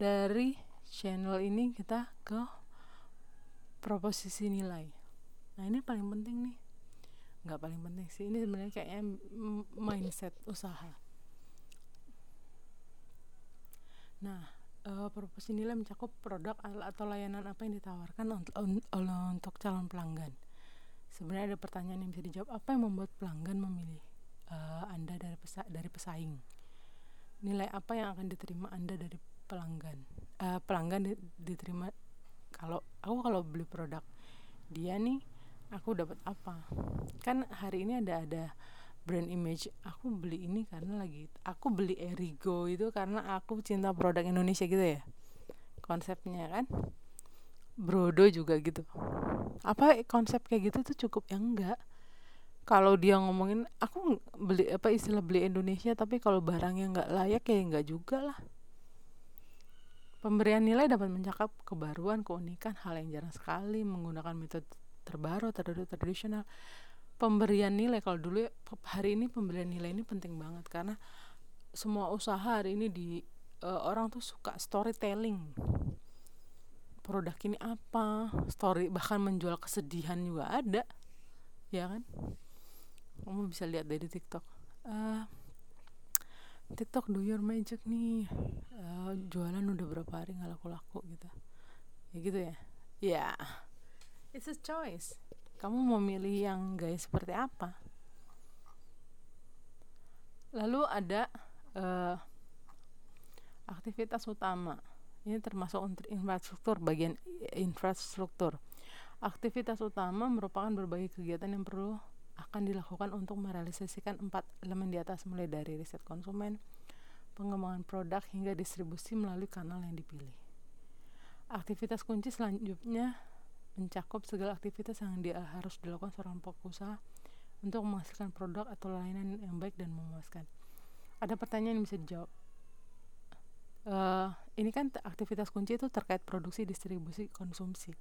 dari 0.00 0.56
channel 0.88 1.36
ini 1.44 1.76
kita 1.76 2.08
ke 2.24 2.40
proposisi 3.84 4.48
nilai 4.48 4.88
nah 5.60 5.68
ini 5.68 5.84
paling 5.84 6.08
penting 6.08 6.36
nih 6.48 6.56
nggak 7.44 7.60
paling 7.60 7.80
penting 7.84 8.06
sih 8.08 8.32
ini 8.32 8.40
sebenarnya 8.40 8.72
kayaknya 8.72 9.20
mindset 9.76 10.32
usaha 10.48 10.96
Nah, 14.20 14.44
uh, 14.84 15.08
proposisi 15.08 15.56
nilai 15.56 15.72
mencakup 15.72 16.12
produk 16.20 16.56
atau 16.60 17.04
layanan 17.08 17.44
apa 17.48 17.64
yang 17.64 17.80
ditawarkan 17.80 18.26
untuk, 18.36 18.54
untuk 18.92 19.54
calon 19.56 19.88
pelanggan. 19.88 20.32
Sebenarnya 21.08 21.56
ada 21.56 21.58
pertanyaan 21.58 22.04
yang 22.04 22.12
bisa 22.12 22.24
dijawab, 22.24 22.50
apa 22.52 22.68
yang 22.76 22.82
membuat 22.84 23.10
pelanggan 23.16 23.56
memilih 23.56 24.04
uh, 24.52 24.92
Anda 24.92 25.16
dari 25.16 25.36
pesa 25.40 25.64
dari 25.66 25.88
pesaing? 25.88 26.36
Nilai 27.40 27.68
apa 27.72 27.96
yang 27.96 28.12
akan 28.12 28.28
diterima 28.28 28.68
Anda 28.68 29.00
dari 29.00 29.16
pelanggan? 29.50 29.98
Uh, 30.38 30.62
pelanggan 30.62 31.10
di, 31.10 31.12
diterima. 31.34 31.90
Kalau 32.54 32.86
aku 33.02 33.26
kalau 33.26 33.42
beli 33.42 33.66
produk 33.66 34.06
dia 34.70 34.94
nih 34.94 35.18
aku 35.74 35.98
dapat 35.98 36.18
apa? 36.22 36.70
Kan 37.26 37.42
hari 37.50 37.82
ini 37.82 37.98
ada 37.98 38.22
ada 38.22 38.54
brand 39.02 39.26
image 39.26 39.66
aku 39.82 40.12
beli 40.14 40.46
ini 40.46 40.62
karena 40.70 41.02
lagi 41.02 41.26
aku 41.42 41.72
beli 41.74 41.98
Erigo 41.98 42.70
itu 42.70 42.94
karena 42.94 43.34
aku 43.34 43.58
cinta 43.64 43.90
produk 43.90 44.22
Indonesia 44.22 44.70
gitu 44.70 44.78
ya 44.78 45.02
konsepnya 45.82 46.46
kan? 46.46 46.64
Brodo 47.74 48.28
juga 48.30 48.54
gitu. 48.62 48.86
Apa 49.66 50.06
konsep 50.06 50.46
kayak 50.46 50.70
gitu 50.70 50.78
tuh 50.92 50.96
cukup? 51.08 51.26
Ya 51.32 51.42
enggak. 51.42 51.78
Kalau 52.62 52.94
dia 52.94 53.18
ngomongin 53.18 53.66
aku 53.82 54.22
beli 54.38 54.70
apa 54.70 54.94
istilah 54.94 55.24
beli 55.24 55.48
Indonesia 55.48 55.90
tapi 55.98 56.22
kalau 56.22 56.38
barangnya 56.38 56.86
nggak 56.94 57.08
layak 57.10 57.42
ya 57.50 57.58
enggak 57.58 57.84
juga 57.88 58.18
lah 58.22 58.38
pemberian 60.20 60.60
nilai 60.60 60.86
dapat 60.86 61.08
mencakup 61.08 61.50
kebaruan 61.64 62.20
keunikan 62.20 62.76
hal 62.84 63.00
yang 63.00 63.08
jarang 63.08 63.32
sekali 63.32 63.80
menggunakan 63.82 64.36
metode 64.36 64.68
terbaru 65.02 65.50
terbaru 65.50 65.88
tradisional. 65.88 66.44
Pemberian 67.20 67.76
nilai 67.76 68.00
kalau 68.00 68.16
dulu 68.16 68.48
ya, 68.48 68.50
hari 68.96 69.12
ini 69.12 69.28
pemberian 69.28 69.68
nilai 69.68 69.92
ini 69.92 70.04
penting 70.04 70.40
banget 70.40 70.64
karena 70.72 70.96
semua 71.72 72.08
usaha 72.12 72.40
hari 72.40 72.76
ini 72.76 72.88
di 72.88 73.20
uh, 73.64 73.80
orang 73.84 74.08
tuh 74.08 74.24
suka 74.24 74.56
storytelling. 74.56 75.52
Produk 77.00 77.36
ini 77.44 77.56
apa? 77.60 78.32
Story 78.48 78.88
bahkan 78.88 79.20
menjual 79.20 79.56
kesedihan 79.60 80.20
juga 80.20 80.48
ada. 80.48 80.84
Ya 81.68 81.92
kan? 81.92 82.04
Kamu 83.24 83.52
bisa 83.52 83.68
lihat 83.68 83.84
dari 83.84 84.08
TikTok. 84.08 84.44
Uh, 84.84 85.28
TikTok 86.70 87.10
do 87.10 87.20
your 87.20 87.42
magic 87.42 87.82
nih. 87.82 88.30
Uh, 88.70 89.18
jualan 89.26 89.62
udah 89.62 89.86
berapa 89.90 90.12
hari 90.22 90.38
nggak 90.38 90.54
laku-laku 90.54 91.02
gitu. 91.10 91.28
Ya 92.14 92.18
gitu 92.22 92.38
ya? 92.38 92.54
Ya 93.00 93.34
yeah. 93.34 93.36
it's 94.30 94.46
a 94.46 94.54
choice. 94.54 95.18
Kamu 95.58 95.76
mau 95.76 96.00
milih 96.00 96.46
yang 96.46 96.78
gaya 96.78 96.96
seperti 96.96 97.34
apa? 97.34 97.74
Lalu 100.54 100.82
ada 100.86 101.30
uh, 101.76 102.16
aktivitas 103.70 104.26
utama. 104.26 104.78
Ini 105.26 105.38
termasuk 105.42 105.80
untuk 105.84 106.04
infrastruktur 106.08 106.80
bagian 106.80 107.14
infrastruktur. 107.52 108.56
Aktivitas 109.20 109.84
utama 109.84 110.32
merupakan 110.32 110.72
berbagai 110.72 111.20
kegiatan 111.20 111.52
yang 111.52 111.62
perlu 111.62 112.00
akan 112.40 112.62
dilakukan 112.64 113.12
untuk 113.12 113.36
merealisasikan 113.36 114.16
empat 114.18 114.48
elemen 114.64 114.88
di 114.88 114.96
atas 114.96 115.28
mulai 115.28 115.44
dari 115.46 115.76
riset 115.76 116.00
konsumen 116.02 116.56
pengembangan 117.36 117.84
produk 117.84 118.22
hingga 118.32 118.56
distribusi 118.56 119.12
melalui 119.14 119.46
kanal 119.48 119.80
yang 119.84 119.94
dipilih 119.94 120.32
aktivitas 121.50 122.06
kunci 122.06 122.30
selanjutnya 122.30 123.18
mencakup 123.74 124.22
segala 124.22 124.54
aktivitas 124.54 125.02
yang 125.02 125.18
dia 125.18 125.42
harus 125.58 125.78
dilakukan 125.82 126.14
seorang 126.14 126.38
pelaku 126.38 126.70
usaha 126.70 126.96
untuk 127.60 127.82
menghasilkan 127.84 128.30
produk 128.30 128.64
atau 128.70 128.94
layanan 128.94 129.36
yang 129.36 129.56
baik 129.60 129.76
dan 129.76 129.92
memuaskan. 129.92 130.46
Ada 131.20 131.36
pertanyaan 131.36 131.82
yang 131.82 131.84
bisa 131.84 131.98
dijawab. 132.00 132.30
Uh, 133.80 134.28
ini 134.56 134.70
kan 134.72 134.92
aktivitas 135.04 135.48
kunci 135.52 135.76
itu 135.76 135.88
terkait 135.88 136.22
produksi, 136.24 136.64
distribusi, 136.64 137.28
konsumsi. 137.32 137.92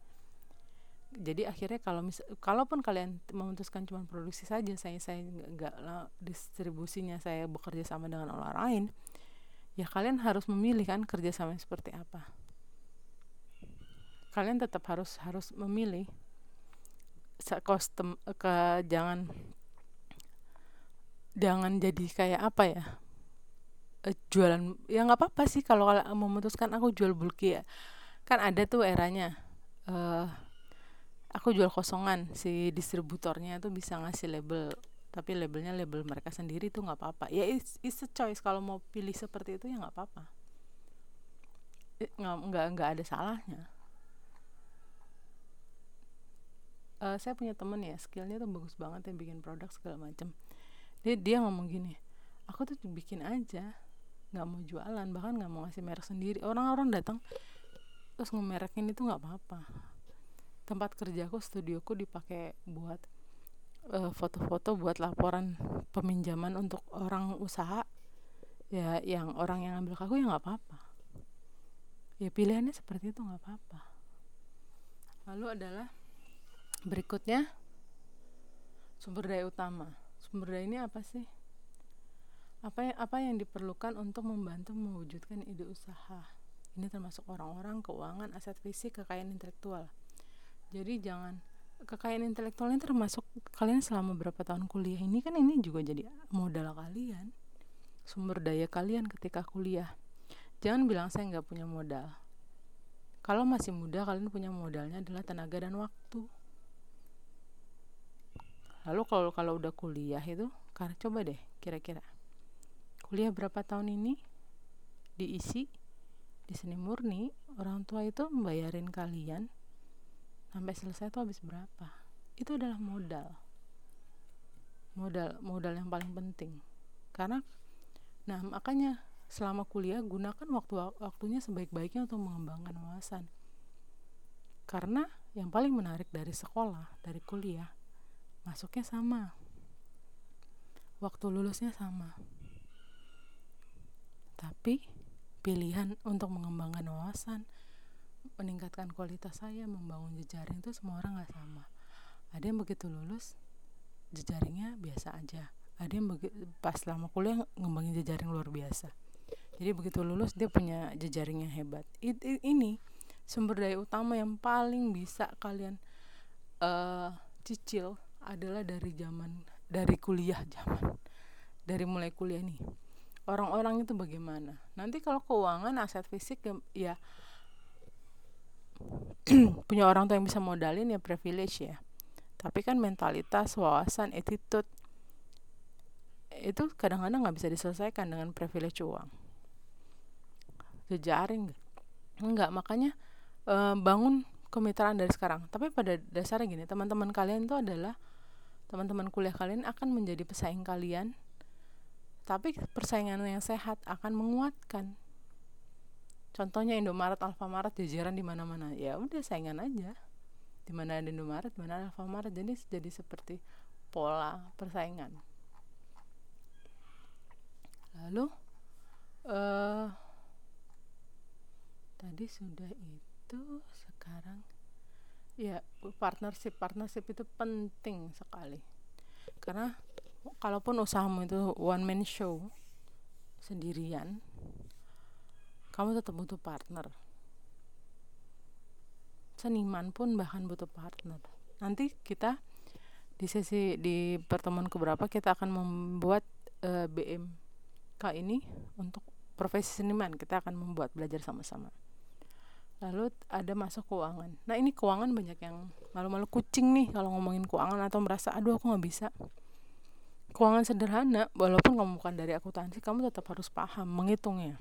Jadi 1.10 1.50
akhirnya 1.50 1.82
kalau 1.82 2.06
mis 2.06 2.22
kalaupun 2.38 2.86
kalian 2.86 3.18
memutuskan 3.34 3.82
cuma 3.90 4.06
produksi 4.06 4.46
saja, 4.46 4.70
saya 4.78 5.02
saya 5.02 5.26
nggak 5.26 5.74
distribusinya 6.22 7.18
saya 7.18 7.50
bekerja 7.50 7.82
sama 7.82 8.06
dengan 8.06 8.30
orang 8.30 8.54
lain, 8.54 8.84
ya 9.74 9.90
kalian 9.90 10.22
harus 10.22 10.46
memilih 10.46 10.86
kan 10.86 11.02
kerjasama 11.02 11.58
seperti 11.58 11.98
apa. 11.98 12.30
Kalian 14.38 14.62
tetap 14.62 14.86
harus 14.86 15.18
harus 15.26 15.50
memilih 15.58 16.06
kostum 17.66 18.14
ke 18.38 18.86
jangan 18.86 19.26
jangan 21.34 21.80
jadi 21.80 22.06
kayak 22.12 22.42
apa 22.44 22.64
ya 22.68 22.84
uh, 24.06 24.16
jualan 24.30 24.76
ya 24.92 25.08
nggak 25.08 25.20
apa-apa 25.20 25.48
sih 25.48 25.64
kalau 25.66 25.90
memutuskan 26.14 26.70
aku 26.70 26.94
jual 26.94 27.18
bulky 27.18 27.58
ya. 27.58 27.64
Kan 28.30 28.38
ada 28.38 28.62
tuh 28.70 28.86
eranya 28.86 29.34
uh, 29.90 30.30
aku 31.30 31.54
jual 31.54 31.70
kosongan 31.70 32.30
si 32.34 32.74
distributornya 32.74 33.62
tuh 33.62 33.70
bisa 33.70 34.02
ngasih 34.02 34.30
label 34.34 34.74
tapi 35.10 35.34
labelnya 35.34 35.74
label 35.74 36.06
mereka 36.06 36.30
sendiri 36.30 36.70
tuh 36.70 36.86
nggak 36.86 37.02
apa-apa. 37.02 37.26
Ya 37.34 37.42
it's, 37.42 37.82
it's 37.82 37.98
a 38.06 38.10
choice. 38.14 38.38
Kalau 38.46 38.62
mau 38.62 38.78
pilih 38.94 39.14
seperti 39.14 39.58
itu 39.58 39.66
ya 39.66 39.82
nggak 39.82 39.94
apa-apa. 39.98 40.24
Nggak 42.18 42.36
nggak 42.46 42.66
nggak 42.78 42.90
ada 42.98 43.04
salahnya. 43.04 43.64
Uh, 47.00 47.16
saya 47.18 47.32
punya 47.34 47.56
temen 47.56 47.80
ya 47.80 47.96
skillnya 47.96 48.38
tuh 48.38 48.50
bagus 48.52 48.76
banget 48.76 49.08
yang 49.08 49.16
bikin 49.16 49.38
produk 49.40 49.72
segala 49.72 50.12
macam 50.12 50.36
dia 51.00 51.16
dia 51.16 51.40
ngomong 51.40 51.72
gini 51.72 51.96
aku 52.44 52.68
tuh 52.68 52.76
bikin 52.84 53.24
aja 53.24 53.72
nggak 54.36 54.44
mau 54.44 54.60
jualan 54.68 55.08
bahkan 55.16 55.40
nggak 55.40 55.48
mau 55.48 55.64
ngasih 55.64 55.80
merek 55.80 56.04
sendiri. 56.04 56.44
Orang-orang 56.44 56.92
datang 56.92 57.24
terus 58.20 58.36
ngemerekin 58.36 58.92
itu 58.92 59.08
nggak 59.08 59.16
apa-apa 59.16 59.64
tempat 60.70 60.94
kerjaku 60.94 61.42
studioku 61.42 61.98
dipakai 61.98 62.54
buat 62.70 63.02
uh, 63.90 64.14
foto-foto 64.14 64.78
buat 64.78 65.02
laporan 65.02 65.58
peminjaman 65.90 66.54
untuk 66.54 66.86
orang 66.94 67.34
usaha. 67.42 67.82
Ya 68.70 69.02
yang 69.02 69.34
orang 69.34 69.66
yang 69.66 69.82
ambil 69.82 69.98
aku 69.98 70.22
ya 70.22 70.30
nggak 70.30 70.46
apa-apa. 70.46 70.78
Ya 72.22 72.30
pilihannya 72.30 72.70
seperti 72.70 73.10
itu 73.10 73.26
nggak 73.26 73.42
apa-apa. 73.42 73.82
Lalu 75.34 75.46
adalah 75.58 75.90
berikutnya 76.86 77.50
sumber 79.02 79.26
daya 79.26 79.50
utama. 79.50 79.90
Sumber 80.22 80.54
daya 80.54 80.70
ini 80.70 80.78
apa 80.78 81.02
sih? 81.02 81.26
Apa 82.62 82.94
yang 82.94 82.98
apa 83.02 83.18
yang 83.18 83.36
diperlukan 83.42 83.98
untuk 83.98 84.30
membantu 84.30 84.78
mewujudkan 84.78 85.42
ide 85.50 85.66
usaha? 85.66 86.30
Ini 86.78 86.94
termasuk 86.94 87.26
orang-orang 87.26 87.82
keuangan 87.82 88.38
aset 88.38 88.62
fisik 88.62 89.02
kekayaan 89.02 89.34
intelektual 89.34 89.90
jadi 90.70 90.94
jangan 91.02 91.42
kekayaan 91.86 92.28
intelektual 92.28 92.70
ini 92.70 92.78
termasuk 92.78 93.26
kalian 93.58 93.82
selama 93.82 94.14
berapa 94.14 94.42
tahun 94.46 94.70
kuliah 94.70 95.02
ini 95.02 95.24
kan 95.26 95.34
ini 95.34 95.58
juga 95.64 95.82
jadi 95.82 96.06
modal 96.30 96.76
kalian 96.78 97.34
sumber 98.10 98.42
daya 98.42 98.66
kalian 98.66 99.06
ketika 99.06 99.46
kuliah. 99.46 99.94
Jangan 100.66 100.90
bilang 100.90 101.14
saya 101.14 101.30
nggak 101.30 101.46
punya 101.46 101.70
modal. 101.70 102.10
Kalau 103.22 103.46
masih 103.46 103.70
muda 103.70 104.02
kalian 104.02 104.34
punya 104.34 104.50
modalnya 104.50 104.98
adalah 104.98 105.22
tenaga 105.22 105.62
dan 105.62 105.78
waktu. 105.78 106.26
Lalu 108.90 109.02
kalau 109.06 109.30
kalau 109.30 109.62
udah 109.62 109.70
kuliah 109.70 110.26
itu 110.26 110.50
karena 110.74 110.98
coba 110.98 111.22
deh 111.22 111.38
kira-kira. 111.62 112.02
Kuliah 113.06 113.30
berapa 113.30 113.62
tahun 113.62 113.94
ini? 113.94 114.18
Diisi 115.14 115.70
di 116.50 116.54
seni 116.58 116.74
murni 116.74 117.30
orang 117.62 117.86
tua 117.86 118.02
itu 118.02 118.26
membayarin 118.26 118.90
kalian 118.90 119.52
sampai 120.50 120.74
selesai 120.74 121.14
tuh 121.14 121.26
habis 121.26 121.40
berapa? 121.46 121.90
Itu 122.38 122.58
adalah 122.58 122.82
modal. 122.82 123.30
Modal 124.98 125.38
modal 125.46 125.78
yang 125.78 125.90
paling 125.90 126.12
penting. 126.12 126.60
Karena 127.14 127.42
nah 128.26 128.42
makanya 128.46 129.10
selama 129.30 129.66
kuliah 129.66 130.02
gunakan 130.02 130.46
waktu 130.50 130.74
waktunya 130.98 131.40
sebaik-baiknya 131.42 132.10
untuk 132.10 132.22
mengembangkan 132.22 132.76
wawasan. 132.78 133.26
Karena 134.66 135.06
yang 135.38 135.54
paling 135.54 135.74
menarik 135.74 136.10
dari 136.10 136.34
sekolah 136.34 137.02
dari 137.06 137.22
kuliah 137.22 137.70
masuknya 138.46 138.86
sama. 138.86 139.24
Waktu 141.00 141.26
lulusnya 141.32 141.72
sama. 141.72 142.18
Tapi 144.36 144.84
pilihan 145.40 145.96
untuk 146.04 146.28
mengembangkan 146.34 146.84
wawasan 146.92 147.48
meningkatkan 148.40 148.92
kualitas 148.92 149.40
saya 149.40 149.68
membangun 149.68 150.16
jejaring 150.20 150.60
itu 150.64 150.72
semua 150.76 151.00
orang 151.04 151.20
nggak 151.20 151.32
sama. 151.32 151.64
Ada 152.36 152.52
yang 152.52 152.60
begitu 152.62 152.86
lulus 152.88 153.40
jejaringnya 154.14 154.78
biasa 154.80 155.16
aja. 155.16 155.52
Ada 155.80 155.96
yang 155.96 156.12
pas 156.60 156.76
selama 156.76 157.08
kuliah 157.12 157.48
ngembangin 157.56 157.96
jejaring 158.04 158.30
luar 158.30 158.52
biasa. 158.52 158.92
Jadi 159.60 159.72
begitu 159.76 160.04
lulus 160.04 160.32
dia 160.36 160.48
punya 160.48 160.92
jejaring 160.96 161.48
yang 161.48 161.52
hebat. 161.52 161.84
It, 162.00 162.20
it, 162.24 162.40
ini 162.44 162.80
sumber 163.28 163.60
daya 163.60 163.80
utama 163.80 164.16
yang 164.16 164.40
paling 164.40 164.92
bisa 164.96 165.32
kalian 165.40 165.80
uh, 166.64 167.12
cicil 167.44 168.00
adalah 168.24 168.64
dari 168.64 168.92
zaman 168.96 169.44
dari 169.70 169.96
kuliah 170.02 170.42
zaman. 170.50 170.98
Dari 171.64 171.86
mulai 171.86 172.10
kuliah 172.10 172.42
nih. 172.42 172.58
Orang-orang 173.30 173.86
itu 173.86 173.94
bagaimana? 173.94 174.58
Nanti 174.74 174.98
kalau 175.06 175.22
keuangan 175.22 175.78
aset 175.78 176.10
fisik 176.10 176.42
ya, 176.42 176.54
ya 176.74 176.94
punya 179.68 179.86
orang 179.86 180.08
tua 180.10 180.18
yang 180.18 180.28
bisa 180.28 180.42
modalin 180.42 180.90
ya 180.90 181.00
privilege 181.00 181.64
ya. 181.64 181.78
Tapi 182.40 182.64
kan 182.64 182.80
mentalitas 182.80 183.56
wawasan 183.60 184.16
attitude 184.16 184.68
itu 186.40 186.72
kadang-kadang 186.80 187.28
nggak 187.28 187.36
bisa 187.36 187.48
diselesaikan 187.52 188.08
dengan 188.08 188.32
privilege 188.32 188.80
uang. 188.80 189.12
Jejaring 190.88 191.52
enggak 192.24 192.50
makanya 192.52 192.96
e, 193.44 193.56
bangun 193.76 194.24
kemitraan 194.48 194.96
dari 194.96 195.12
sekarang. 195.12 195.52
Tapi 195.52 195.70
pada 195.70 196.00
dasarnya 196.10 196.48
gini 196.48 196.64
teman-teman 196.64 197.12
kalian 197.12 197.44
itu 197.46 197.60
adalah 197.60 198.00
teman-teman 198.70 199.10
kuliah 199.10 199.34
kalian 199.34 199.66
akan 199.66 199.92
menjadi 199.92 200.24
pesaing 200.24 200.62
kalian 200.62 201.18
tapi 202.30 202.54
persaingan 202.78 203.26
yang 203.26 203.42
sehat 203.42 203.82
akan 203.90 204.14
menguatkan 204.14 204.94
contohnya 206.40 206.80
Indomaret 206.80 207.20
Alfamaret 207.20 207.76
jajaran 207.76 208.16
di 208.16 208.24
mana-mana. 208.24 208.72
Ya 208.72 208.96
udah 208.96 209.20
saingan 209.20 209.60
aja. 209.60 209.92
Di 210.64 210.72
mana 210.72 211.04
ada 211.04 211.12
Indomaret 211.12 211.52
di 211.52 211.60
mana 211.60 211.84
ada 211.84 211.86
Alfamaret. 211.92 212.32
Jadi 212.32 212.56
jadi 212.72 212.88
seperti 212.88 213.36
pola 213.92 214.40
persaingan. 214.56 215.12
Lalu 218.00 218.32
uh, 219.28 219.92
tadi 222.00 222.26
sudah 222.32 222.72
itu 222.72 223.42
sekarang 223.76 224.40
ya 225.36 225.60
partnership 226.00 226.56
partnership 226.56 227.04
itu 227.12 227.28
penting 227.36 228.16
sekali. 228.16 228.64
Karena 229.44 229.76
kalaupun 230.40 230.80
usahamu 230.80 231.28
itu 231.28 231.52
one 231.60 231.84
man 231.84 232.08
show 232.08 232.48
sendirian 233.44 234.24
kamu 235.80 235.96
tetap 235.96 236.12
butuh 236.12 236.36
partner. 236.36 236.92
Seniman 239.40 239.96
pun 239.96 240.20
bahkan 240.20 240.44
butuh 240.44 240.68
partner. 240.68 241.24
Nanti 241.64 241.96
kita 242.04 242.36
di 243.16 243.24
sesi 243.32 243.80
di 243.80 244.20
pertemuan 244.20 244.68
keberapa 244.68 245.08
kita 245.08 245.40
akan 245.40 245.48
membuat 245.48 246.28
uh, 246.68 246.84
eh, 246.84 246.88
BMK 246.92 248.04
ini 248.12 248.44
untuk 248.76 249.08
profesi 249.40 249.80
seniman. 249.80 250.20
Kita 250.20 250.44
akan 250.44 250.52
membuat 250.52 250.92
belajar 250.92 251.24
sama-sama. 251.24 251.72
Lalu 252.84 253.16
ada 253.32 253.54
masuk 253.56 253.88
keuangan. 253.88 254.36
Nah 254.52 254.56
ini 254.60 254.76
keuangan 254.76 255.16
banyak 255.16 255.40
yang 255.40 255.72
malu-malu 255.96 256.28
kucing 256.28 256.76
nih 256.76 256.92
kalau 256.92 257.16
ngomongin 257.16 257.48
keuangan 257.48 257.88
atau 257.88 258.04
merasa 258.04 258.36
aduh 258.36 258.60
aku 258.60 258.68
nggak 258.68 258.84
bisa. 258.84 259.08
Keuangan 260.36 260.68
sederhana 260.68 261.32
walaupun 261.40 261.80
kamu 261.80 262.04
bukan 262.04 262.20
dari 262.20 262.36
akuntansi 262.36 262.84
kamu 262.84 263.08
tetap 263.08 263.32
harus 263.32 263.48
paham 263.48 263.88
menghitungnya 263.88 264.60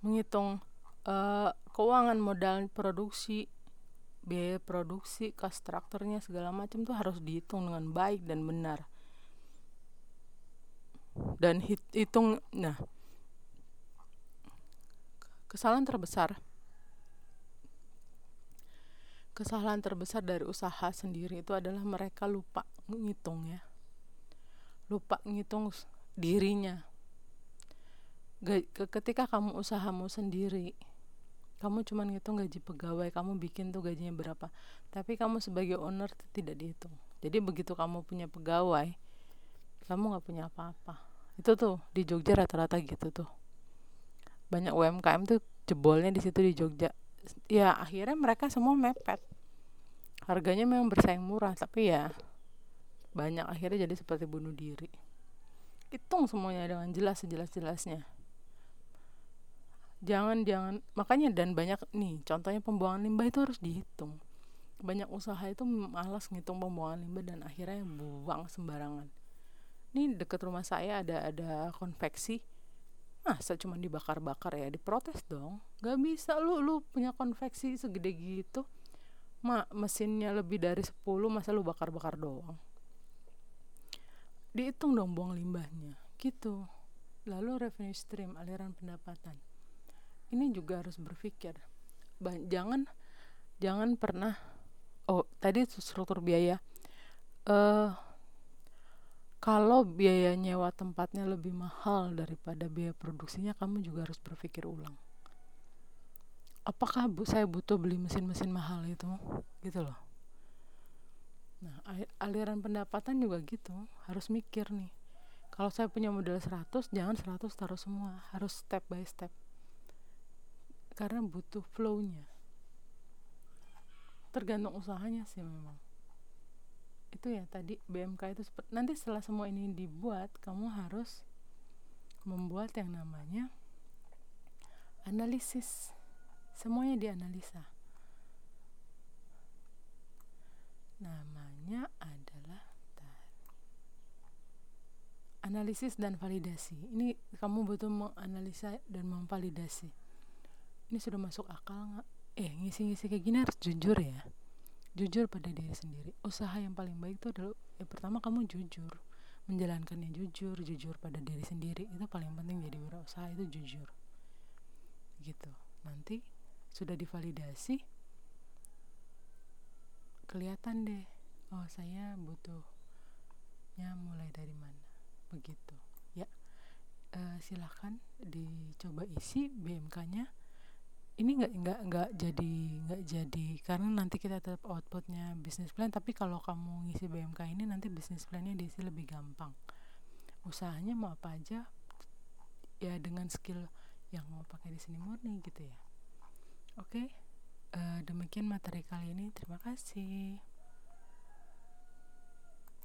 menghitung 0.00 0.60
uh, 1.04 1.52
keuangan 1.72 2.18
modal 2.20 2.68
produksi 2.72 3.48
biaya 4.20 4.60
produksi 4.60 5.32
cost 5.32 5.64
structure-nya 5.64 6.20
segala 6.20 6.52
macam 6.52 6.84
tuh 6.84 6.92
harus 6.92 7.18
dihitung 7.24 7.72
dengan 7.72 7.90
baik 7.92 8.28
dan 8.28 8.44
benar. 8.44 8.84
Dan 11.40 11.64
hit, 11.64 11.80
hitung 11.92 12.38
nah 12.52 12.76
kesalahan 15.50 15.82
terbesar. 15.82 16.38
Kesalahan 19.34 19.80
terbesar 19.80 20.20
dari 20.20 20.44
usaha 20.44 20.92
sendiri 20.92 21.40
itu 21.40 21.56
adalah 21.56 21.80
mereka 21.80 22.28
lupa 22.28 22.68
menghitung 22.86 23.48
ya. 23.48 23.64
Lupa 24.92 25.16
ngitung 25.24 25.72
dirinya 26.12 26.89
ketika 28.88 29.28
kamu 29.28 29.52
usahamu 29.52 30.08
sendiri 30.08 30.72
kamu 31.60 31.84
cuma 31.84 32.08
ngitung 32.08 32.40
gaji 32.40 32.56
pegawai 32.56 33.12
kamu 33.12 33.36
bikin 33.36 33.68
tuh 33.68 33.84
gajinya 33.84 34.16
berapa. 34.16 34.48
Tapi 34.88 35.20
kamu 35.20 35.44
sebagai 35.44 35.76
owner 35.76 36.08
tidak 36.32 36.56
dihitung. 36.56 36.96
Jadi 37.20 37.36
begitu 37.44 37.76
kamu 37.76 38.00
punya 38.00 38.24
pegawai 38.32 38.96
kamu 39.84 40.04
nggak 40.16 40.24
punya 40.24 40.48
apa-apa. 40.48 40.96
Itu 41.36 41.60
tuh 41.60 41.76
di 41.92 42.08
Jogja 42.08 42.32
rata-rata 42.32 42.80
gitu 42.80 43.12
tuh. 43.12 43.28
Banyak 44.48 44.72
UMKM 44.72 45.28
tuh 45.28 45.38
jebolnya 45.68 46.08
di 46.08 46.24
situ 46.24 46.40
di 46.40 46.56
Jogja. 46.56 46.96
Ya 47.52 47.76
akhirnya 47.76 48.16
mereka 48.16 48.48
semua 48.48 48.72
mepet. 48.72 49.20
Harganya 50.24 50.64
memang 50.64 50.88
bersaing 50.88 51.20
murah 51.20 51.52
tapi 51.52 51.92
ya 51.92 52.08
banyak 53.12 53.44
akhirnya 53.44 53.84
jadi 53.84 53.94
seperti 54.00 54.24
bunuh 54.24 54.56
diri. 54.56 54.88
Hitung 55.92 56.24
semuanya 56.24 56.72
dengan 56.72 56.88
jelas 56.88 57.20
sejelas-jelasnya 57.20 58.19
jangan 60.00 60.42
jangan. 60.44 60.74
Makanya 60.96 61.28
dan 61.32 61.52
banyak 61.52 61.80
nih 61.92 62.24
contohnya 62.24 62.60
pembuangan 62.64 63.04
limbah 63.04 63.28
itu 63.28 63.38
harus 63.44 63.58
dihitung. 63.60 64.20
Banyak 64.80 65.12
usaha 65.12 65.44
itu 65.44 65.62
malas 65.68 66.32
ngitung 66.32 66.56
pembuangan 66.56 67.04
limbah 67.04 67.24
dan 67.24 67.40
akhirnya 67.44 67.84
buang 67.84 68.48
sembarangan. 68.48 69.08
Ini 69.92 70.16
deket 70.16 70.40
rumah 70.40 70.64
saya 70.64 71.04
ada 71.04 71.28
ada 71.28 71.68
konveksi. 71.76 72.40
Masa 73.20 73.52
cuma 73.60 73.76
dibakar-bakar 73.76 74.56
ya? 74.56 74.72
Diprotes 74.72 75.20
dong. 75.28 75.60
Gak 75.84 76.00
bisa. 76.00 76.40
Lu 76.40 76.64
lu 76.64 76.80
punya 76.88 77.12
konveksi 77.12 77.76
segede 77.76 78.16
gitu. 78.16 78.64
Mak 79.44 79.72
mesinnya 79.76 80.32
lebih 80.32 80.60
dari 80.60 80.80
10 80.80 81.04
masa 81.28 81.52
lu 81.52 81.60
bakar-bakar 81.60 82.16
doang? 82.16 82.56
Dihitung 84.56 84.96
dong 84.96 85.12
buang 85.12 85.36
limbahnya. 85.36 86.00
Gitu. 86.16 86.64
Lalu 87.28 87.68
revenue 87.68 87.92
stream 87.92 88.40
aliran 88.40 88.72
pendapatan 88.72 89.49
ini 90.30 90.54
juga 90.54 90.82
harus 90.82 90.96
berpikir. 90.96 91.54
Jangan 92.22 92.86
jangan 93.58 93.98
pernah 93.98 94.34
oh 95.10 95.26
tadi 95.42 95.66
struktur 95.66 96.22
biaya. 96.22 96.62
Uh, 97.44 97.90
kalau 99.40 99.88
biaya 99.88 100.36
nyewa 100.36 100.68
tempatnya 100.70 101.24
lebih 101.24 101.56
mahal 101.56 102.12
daripada 102.12 102.68
biaya 102.68 102.92
produksinya 102.92 103.56
kamu 103.56 103.80
juga 103.80 104.04
harus 104.06 104.20
berpikir 104.20 104.68
ulang. 104.68 104.94
Apakah 106.62 107.08
bu 107.08 107.24
saya 107.24 107.48
butuh 107.48 107.80
beli 107.80 107.96
mesin-mesin 107.96 108.52
mahal 108.52 108.84
itu? 108.84 109.08
Gitu 109.64 109.80
loh. 109.80 109.96
Nah 111.64 111.80
aliran 112.20 112.60
pendapatan 112.60 113.16
juga 113.16 113.40
gitu. 113.42 113.72
Harus 114.04 114.28
mikir 114.28 114.68
nih. 114.68 114.92
Kalau 115.50 115.72
saya 115.72 115.88
punya 115.88 116.12
modal 116.12 116.36
100 116.36 116.92
jangan 116.92 117.16
100 117.16 117.48
taruh 117.56 117.80
semua. 117.80 118.20
Harus 118.36 118.60
step 118.60 118.84
by 118.92 119.00
step 119.08 119.32
karena 121.00 121.24
butuh 121.24 121.64
flow-nya. 121.72 122.28
Tergantung 124.36 124.76
usahanya 124.76 125.24
sih 125.24 125.40
memang. 125.40 125.80
Itu 127.08 127.32
ya 127.32 127.48
tadi 127.48 127.80
BMK 127.88 128.36
itu 128.36 128.44
nanti 128.68 128.92
setelah 128.92 129.24
semua 129.24 129.48
ini 129.48 129.72
dibuat 129.72 130.28
kamu 130.44 130.68
harus 130.76 131.24
membuat 132.28 132.76
yang 132.76 132.92
namanya 132.92 133.48
analisis. 135.08 135.96
Semuanya 136.52 137.00
dianalisa. 137.00 137.64
Namanya 141.00 141.88
adalah 141.96 142.68
analisis 145.40 145.96
dan 145.96 146.20
validasi. 146.20 146.92
Ini 146.92 147.16
kamu 147.40 147.64
butuh 147.64 147.88
menganalisa 147.88 148.84
dan 148.84 149.08
memvalidasi 149.08 149.99
ini 150.90 150.98
sudah 150.98 151.22
masuk 151.22 151.46
akal 151.46 151.78
nggak? 151.94 152.08
Eh 152.34 152.50
ngisi-ngisi 152.50 153.06
kayak 153.06 153.22
gini 153.22 153.38
harus 153.46 153.54
jujur 153.62 153.94
ya. 153.94 154.26
Jujur 154.98 155.30
pada 155.30 155.46
diri 155.46 155.70
sendiri. 155.70 156.10
Usaha 156.26 156.58
yang 156.58 156.74
paling 156.74 156.98
baik 156.98 157.22
itu 157.22 157.30
adalah 157.30 157.54
ya 157.78 157.86
pertama 157.86 158.18
kamu 158.18 158.50
jujur. 158.50 158.98
Menjalankannya 159.46 160.10
jujur 160.10 160.58
jujur 160.58 160.98
pada 160.98 161.22
diri 161.22 161.46
sendiri. 161.46 161.86
Itu 161.86 162.10
paling 162.10 162.34
penting 162.34 162.66
jadi 162.66 162.78
berusaha 162.82 163.30
itu 163.30 163.46
jujur. 163.46 163.88
Gitu. 165.22 165.52
Nanti 165.86 166.26
sudah 166.74 166.98
divalidasi 166.98 167.78
kelihatan 170.26 170.86
deh 170.86 171.02
oh 171.50 171.66
saya 171.70 172.18
butuhnya 172.18 173.94
mulai 173.94 174.26
dari 174.34 174.58
mana. 174.58 174.82
Begitu. 175.30 175.78
Ya 176.18 176.26
uh, 177.14 177.38
silahkan 177.38 178.02
dicoba 178.18 179.06
isi 179.06 179.50
BMK-nya 179.54 180.39
ini 181.18 181.30
nggak 181.42 181.52
nggak 181.52 181.80
nggak 181.90 182.08
jadi 182.14 182.54
nggak 182.86 183.02
jadi. 183.02 183.46
Karena 183.64 183.88
nanti 183.90 184.16
kita 184.22 184.38
tetap 184.38 184.62
outputnya 184.68 185.34
bisnis 185.34 185.74
plan 185.74 185.90
tapi 185.90 186.14
kalau 186.14 186.38
kamu 186.38 186.90
ngisi 186.90 187.10
BMK 187.10 187.40
ini 187.50 187.64
nanti 187.66 187.90
bisnis 187.90 188.28
plannya 188.28 188.54
diisi 188.54 188.84
lebih 188.84 189.08
gampang. 189.08 189.50
Usahanya 190.46 190.94
mau 190.94 191.10
apa 191.10 191.34
aja 191.34 191.66
ya 192.80 192.94
dengan 192.96 193.28
skill 193.28 193.66
yang 194.10 194.24
mau 194.30 194.42
pakai 194.46 194.72
di 194.72 194.80
sini 194.80 194.98
murni 195.00 195.40
gitu 195.42 195.64
ya. 195.64 195.78
Oke 196.78 197.10
uh, 197.74 198.00
demikian 198.04 198.46
materi 198.46 198.82
kali 198.86 199.14
ini. 199.14 199.30
Terima 199.32 199.58
kasih 199.58 200.49